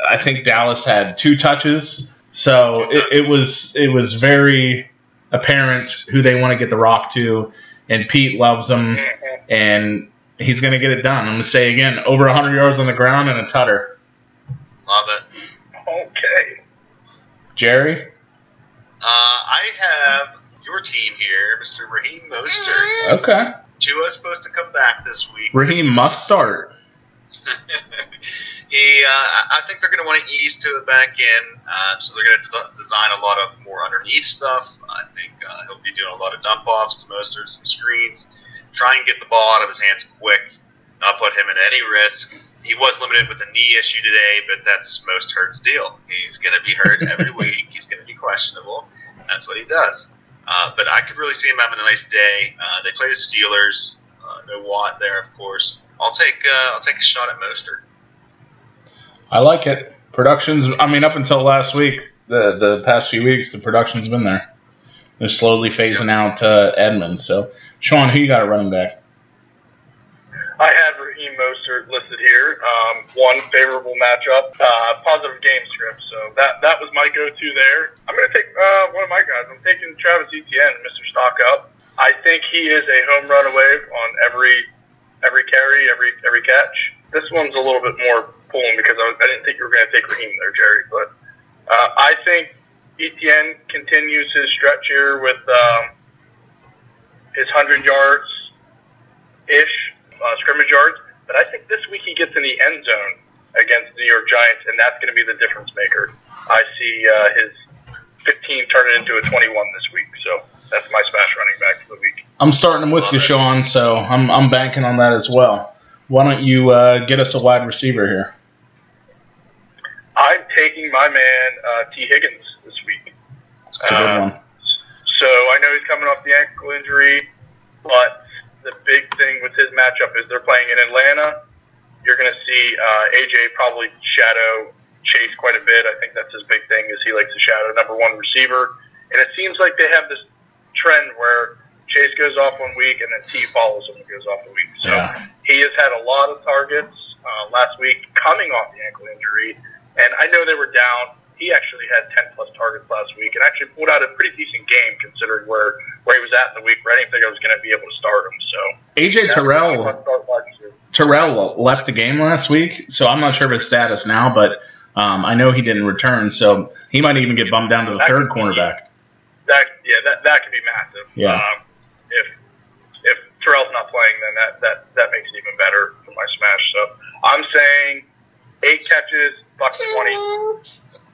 [0.10, 4.90] I think Dallas had two touches, so it, it was it was very
[5.32, 7.52] apparent who they want to get the rock to,
[7.90, 9.52] and Pete loves him, mm-hmm.
[9.52, 11.26] and he's going to get it done.
[11.26, 14.00] I'm going to say again, over 100 yards on the ground and a tutter.
[14.88, 15.78] Love it.
[15.88, 16.62] Okay.
[17.62, 21.88] Jerry, Uh, I have your team here, Mr.
[21.88, 23.20] Raheem Mostert.
[23.20, 23.54] okay.
[23.78, 25.54] Tua's supposed to come back this week.
[25.54, 26.74] Raheem must start.
[28.70, 29.12] he, uh,
[29.54, 32.26] I think they're going to want to ease to Tua back in, uh, so they're
[32.26, 34.68] going to design a lot of more underneath stuff.
[34.90, 38.26] I think uh, he'll be doing a lot of dump offs to Mostert, some screens,
[38.74, 40.42] try and get the ball out of his hands quick,
[41.00, 42.34] not put him in any risk.
[42.64, 46.00] He was limited with a knee issue today, but that's most Hurt's deal.
[46.08, 47.68] He's going to be hurt every week.
[47.70, 48.88] He's going to be questionable.
[49.28, 50.12] That's what he does.
[50.48, 52.56] Uh, but I could really see him having a nice day.
[52.60, 53.96] Uh, they play the Steelers.
[54.24, 55.82] Uh, no Watt there, of course.
[56.00, 57.82] I'll take uh, I'll take a shot at Mostert.
[59.30, 59.94] I like it.
[60.12, 60.68] Production's.
[60.80, 64.54] I mean, up until last week, the the past few weeks, the production's been there.
[65.20, 67.24] They're slowly phasing out uh, Edmonds.
[67.24, 69.04] So, Sean, who you got at running back?
[70.60, 70.91] I have Raheem
[71.42, 72.62] Mostert listed here.
[72.62, 76.02] Um, one favorable matchup, uh, positive game script.
[76.14, 77.98] So that that was my go-to there.
[78.06, 79.50] I'm going to take uh, one of my guys.
[79.50, 81.02] I'm taking Travis Etienne, Mr.
[81.10, 81.74] Stock Up.
[81.98, 84.54] I think he is a home run away on every
[85.26, 86.78] every carry, every every catch.
[87.10, 89.74] This one's a little bit more pulling because I, was, I didn't think you were
[89.74, 90.86] going to take Raheem there, Jerry.
[90.94, 91.10] But
[91.68, 92.54] uh, I think
[93.02, 95.98] Etienne continues his stretch here with um,
[97.36, 98.30] his 100 yards
[99.50, 99.76] ish
[100.22, 100.98] uh, scrimmage yards.
[101.28, 103.14] But I think this week he gets in the end zone
[103.56, 106.14] against the New York Giants, and that's going to be the difference maker.
[106.50, 107.52] I see uh, his
[108.26, 110.08] 15 turning into a 21 this week.
[110.24, 112.26] So that's my smash running back for the week.
[112.40, 113.64] I'm starting them with you, Sean.
[113.64, 115.76] So I'm I'm banking on that as well.
[116.08, 118.36] Why don't you uh, get us a wide receiver here?
[120.18, 123.14] I'm taking my man uh, Tee Higgins this week.
[123.70, 124.32] It's a good Uh, one.
[125.20, 127.30] So I know he's coming off the ankle injury,
[127.84, 128.21] but
[128.64, 131.44] the big thing with his matchup is they're playing in Atlanta.
[132.06, 133.88] You're going to see uh, AJ probably
[134.18, 134.74] shadow
[135.06, 135.86] Chase quite a bit.
[135.86, 138.78] I think that's his big thing is he likes to shadow number one receiver,
[139.14, 140.22] and it seems like they have this
[140.78, 141.58] trend where
[141.90, 144.72] Chase goes off one week and then T follows him and goes off a week.
[144.86, 145.26] So Yeah.
[145.46, 146.94] he has had a lot of targets
[147.26, 149.58] uh, last week coming off the ankle injury,
[149.98, 151.18] and I know they were down.
[151.42, 154.62] He actually had 10 plus targets last week and actually pulled out a pretty decent
[154.70, 156.78] game considering where, where he was at in the week.
[156.86, 158.38] Where I didn't think I was going to be able to start him.
[158.54, 158.62] So
[159.02, 160.78] AJ that's Terrell my start wide receiver.
[160.94, 164.62] Terrell left the game last week, so I'm not sure of his status now, but
[164.96, 168.04] um, I know he didn't return, so he might even get bumped down to the
[168.06, 168.92] third cornerback.
[169.48, 171.08] That yeah, that that could be massive.
[171.16, 171.36] Yeah.
[171.36, 171.66] Um,
[172.12, 172.28] if
[173.04, 176.64] if Terrell's not playing, then that that that makes it even better for my smash.
[176.70, 176.82] So
[177.24, 178.06] I'm saying
[178.64, 180.16] eight catches, buck twenty.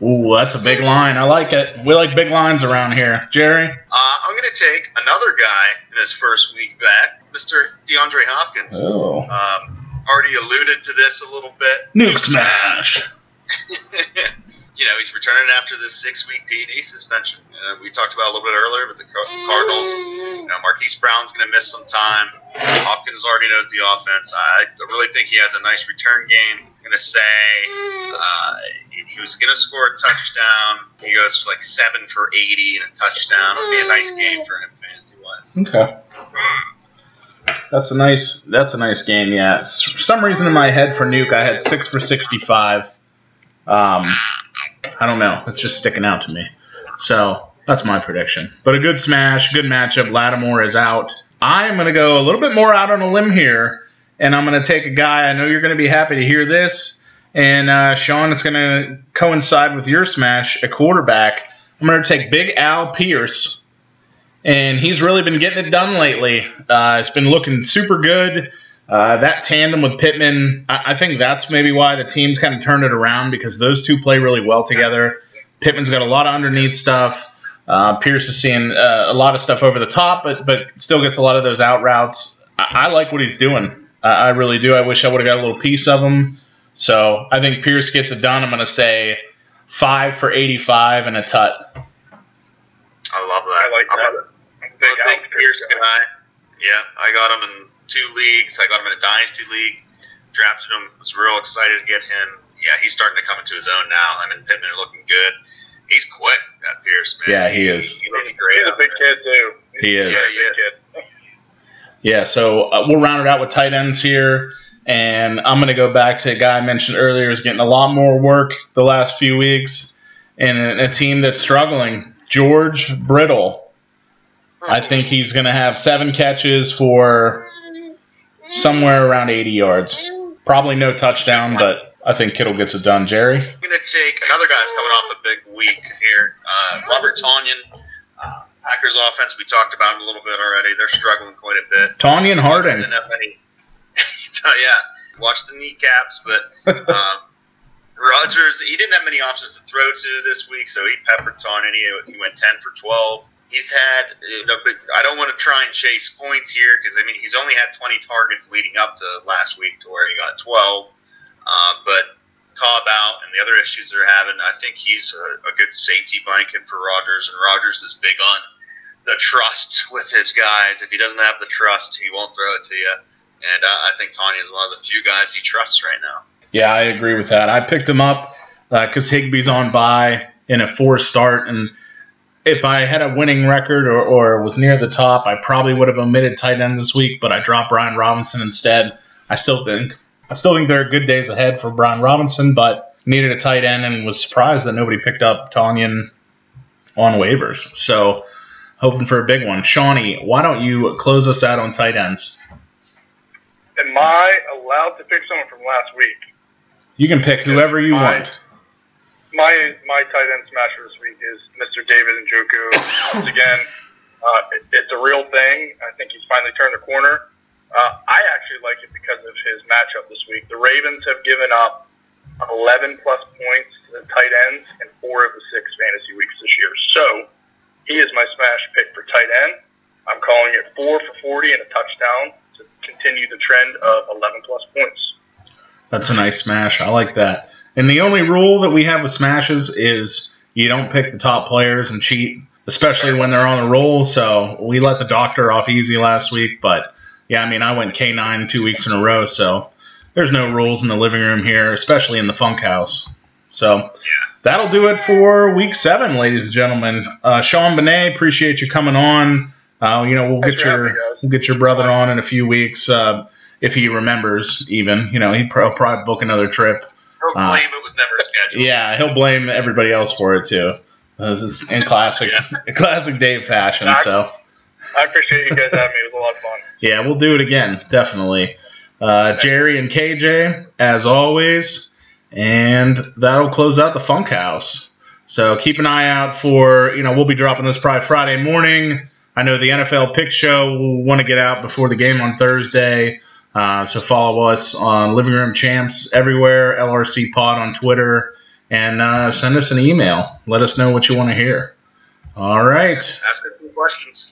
[0.01, 1.17] Ooh, that's a big line.
[1.17, 1.83] I like it.
[1.85, 3.27] We like big lines around here.
[3.31, 3.65] Jerry?
[3.67, 7.73] Uh, I'm going to take another guy in his first week back, Mr.
[7.87, 8.77] DeAndre Hopkins.
[8.77, 9.21] Oh.
[9.21, 11.77] Um, already alluded to this a little bit.
[11.95, 13.09] Nuke smash.
[14.77, 17.39] you know, he's returning after this six-week PED suspension.
[17.49, 19.89] Uh, we talked about a little bit earlier, but the Cardinals,
[20.45, 22.29] you know, Marquise Brown's going to miss some time.
[22.85, 24.29] Hopkins already knows the offense.
[24.29, 26.69] I really think he has a nice return game.
[26.87, 27.19] I'm going to say
[28.15, 28.53] uh,
[28.89, 30.87] he, he was going to score a touchdown.
[31.01, 33.57] He goes for like seven for 80 and a touchdown.
[33.57, 35.57] It'll be a nice game for him fantasy-wise.
[35.67, 35.97] Okay.
[37.71, 38.45] That's a nice.
[38.49, 39.33] That's a nice game.
[39.33, 39.59] Yeah.
[39.59, 42.85] For some reason in my head for Nuke, I had six for sixty-five.
[43.67, 44.09] Um,
[44.99, 45.43] I don't know.
[45.47, 46.45] It's just sticking out to me.
[46.97, 48.53] So that's my prediction.
[48.63, 50.11] But a good smash, good matchup.
[50.11, 51.13] Lattimore is out.
[51.41, 53.81] I am going to go a little bit more out on a limb here,
[54.19, 55.29] and I'm going to take a guy.
[55.29, 56.99] I know you're going to be happy to hear this.
[57.33, 61.41] And uh, Sean, it's going to coincide with your smash, a quarterback.
[61.79, 63.61] I'm going to take Big Al Pierce
[64.47, 66.45] and he's really been getting it done lately.
[66.69, 68.51] Uh, it's been looking super good.
[68.87, 72.63] Uh, that tandem with Pittman, I, I think that's maybe why the team's kind of
[72.63, 75.19] turned it around because those two play really well together.
[75.59, 77.33] Pittman's got a lot of underneath stuff.
[77.67, 81.01] Uh, Pierce is seeing uh, a lot of stuff over the top, but but still
[81.01, 82.37] gets a lot of those out routes.
[82.57, 83.86] I, I like what he's doing.
[84.03, 84.73] I, I really do.
[84.75, 86.37] I wish I would have got a little piece of him.
[86.73, 88.43] So I think Pierce gets it done.
[88.43, 89.17] I'm going to say
[89.67, 91.51] five for 85 and a tut.
[91.75, 93.59] I love that.
[93.65, 94.13] I like I'm that.
[94.23, 94.27] a-
[94.65, 95.77] I'm a big I'm big Pierce guy.
[95.77, 95.99] guy.
[96.61, 98.59] Yeah, I got him in two leagues.
[98.59, 99.77] I got him in a dynasty league.
[100.33, 100.89] Drafted him.
[100.99, 102.41] Was real excited to get him.
[102.61, 104.17] Yeah, he's starting to come into his own now.
[104.21, 105.33] I mean, Pittman are looking good.
[105.89, 107.29] He's quick, that Pierce man.
[107.31, 107.85] Yeah, he is.
[108.01, 108.59] He looked great.
[108.59, 109.15] He's a big there.
[109.15, 109.45] kid too.
[109.81, 110.09] He is.
[110.09, 110.73] He's a Yeah, big kid.
[112.01, 114.51] Yeah, so uh, we'll round it out with tight ends here.
[114.85, 117.65] And I'm going to go back to a guy I mentioned earlier is getting a
[117.65, 119.95] lot more work the last few weeks.
[120.37, 123.71] And a, team that's struggling, George Kittle.
[124.65, 127.49] I think he's going to have seven catches for
[128.51, 130.09] somewhere around 80 yards.
[130.45, 133.07] Probably no touchdown, but I think Kittle gets it done.
[133.07, 133.39] Jerry?
[133.39, 136.35] I'm going to take another guy's coming off a big week here.
[136.47, 137.81] Uh, Robert Tonyan.
[138.67, 140.75] Packers offense, we talked about a little bit already.
[140.75, 141.97] They're struggling quite a bit.
[142.03, 142.75] Tonyan Harding.
[142.75, 143.39] Didn't have many.
[144.43, 144.79] yeah,
[145.23, 146.51] watch the kneecaps, but
[146.91, 147.17] um,
[147.95, 151.71] Rodgers he didn't have many options to throw to this week, so he peppered Tonyan.
[151.71, 153.23] He, he went ten for twelve.
[153.47, 156.99] He's had, you know, but I don't want to try and chase points here because
[156.99, 160.19] I mean he's only had 20 targets leading up to last week to where he
[160.19, 160.91] got 12.
[161.47, 162.19] Uh, but
[162.59, 166.19] Cobb out and the other issues they're having, I think he's a, a good safety
[166.27, 168.56] blanket for Rodgers, and Rodgers is big on
[169.07, 170.83] the trust with his guys.
[170.83, 172.93] If he doesn't have the trust, he won't throw it to you.
[173.37, 176.23] And uh, I think Tonyan is one of the few guys he trusts right now.
[176.51, 177.49] Yeah, I agree with that.
[177.49, 178.35] I picked him up
[178.69, 181.69] because Higbee's on bye in a four start, and
[182.45, 185.87] if I had a winning record or, or was near the top, I probably would
[185.89, 188.97] have omitted tight end this week, but I dropped Brian Robinson instead.
[189.29, 189.93] I still think
[190.29, 193.63] I still think there are good days ahead for Brian Robinson, but needed a tight
[193.63, 196.09] end and was surprised that nobody picked up Tonyan
[196.97, 197.75] on waivers.
[197.75, 198.25] So
[198.77, 199.63] hoping for a big one.
[199.63, 202.37] Shawnee, why don't you close us out on tight ends?
[203.79, 206.17] Am I allowed to pick someone from last week?
[206.97, 208.25] You can pick whoever you Fine.
[208.25, 208.39] want.
[209.33, 209.53] My
[209.85, 211.85] my tight end smasher this week is Mr.
[211.85, 212.63] David Njoku.
[213.13, 213.59] Once again,
[214.23, 215.77] uh, it, it's a real thing.
[215.83, 217.29] I think he's finally turned the corner.
[217.69, 220.47] Uh, I actually like it because of his matchup this week.
[220.49, 221.85] The Ravens have given up
[222.49, 226.53] 11 plus points to the tight ends in four of the six fantasy weeks this
[226.57, 226.73] year.
[226.95, 227.03] So
[227.87, 229.61] he is my smash pick for tight end.
[230.07, 234.41] I'm calling it four for 40 and a touchdown to continue the trend of 11
[234.45, 235.13] plus points.
[235.89, 236.81] That's a nice smash.
[236.81, 237.49] I like that.
[237.75, 241.47] And the only rule that we have with smashes is you don't pick the top
[241.47, 244.03] players and cheat, especially when they're on a roll.
[244.03, 246.93] So we let the doctor off easy last week, but
[247.29, 249.69] yeah, I mean, I went K9 two weeks in a row, so
[250.13, 253.09] there's no rules in the living room here, especially in the Funkhaus.
[253.51, 253.91] So
[254.43, 257.05] that'll do it for week seven, ladies and gentlemen.
[257.23, 259.51] Uh, Sean Benet, appreciate you coming on.
[259.81, 262.47] Uh, you know, we'll Thanks get your we'll get your brother on in a few
[262.47, 263.27] weeks uh,
[263.61, 264.65] if he remembers.
[264.69, 266.83] Even you know, he'd pro- probably book another trip.
[267.35, 268.65] He'll Uh, it was never scheduled.
[268.65, 270.73] Yeah, he'll blame everybody else for it too.
[271.19, 272.31] This is in classic
[272.75, 273.93] classic Dave fashion.
[274.03, 274.31] So
[274.97, 275.99] I appreciate you guys having me.
[276.05, 276.59] It was a lot of fun.
[276.81, 278.57] yeah, we'll do it again, definitely.
[278.99, 281.89] Uh, Jerry and KJ, as always,
[282.31, 284.89] and that'll close out the Funkhaus.
[285.25, 289.07] So keep an eye out for you know we'll be dropping this probably Friday morning.
[289.35, 292.37] I know the NFL Pick Show will want to get out before the game on
[292.37, 293.21] Thursday.
[293.53, 298.35] Uh, so follow us on Living Room Champs everywhere, LRC Pod on Twitter,
[298.69, 300.39] and uh, send us an email.
[300.47, 301.75] Let us know what you want to hear.
[302.35, 302.97] All right.
[302.97, 304.31] Ask us some questions.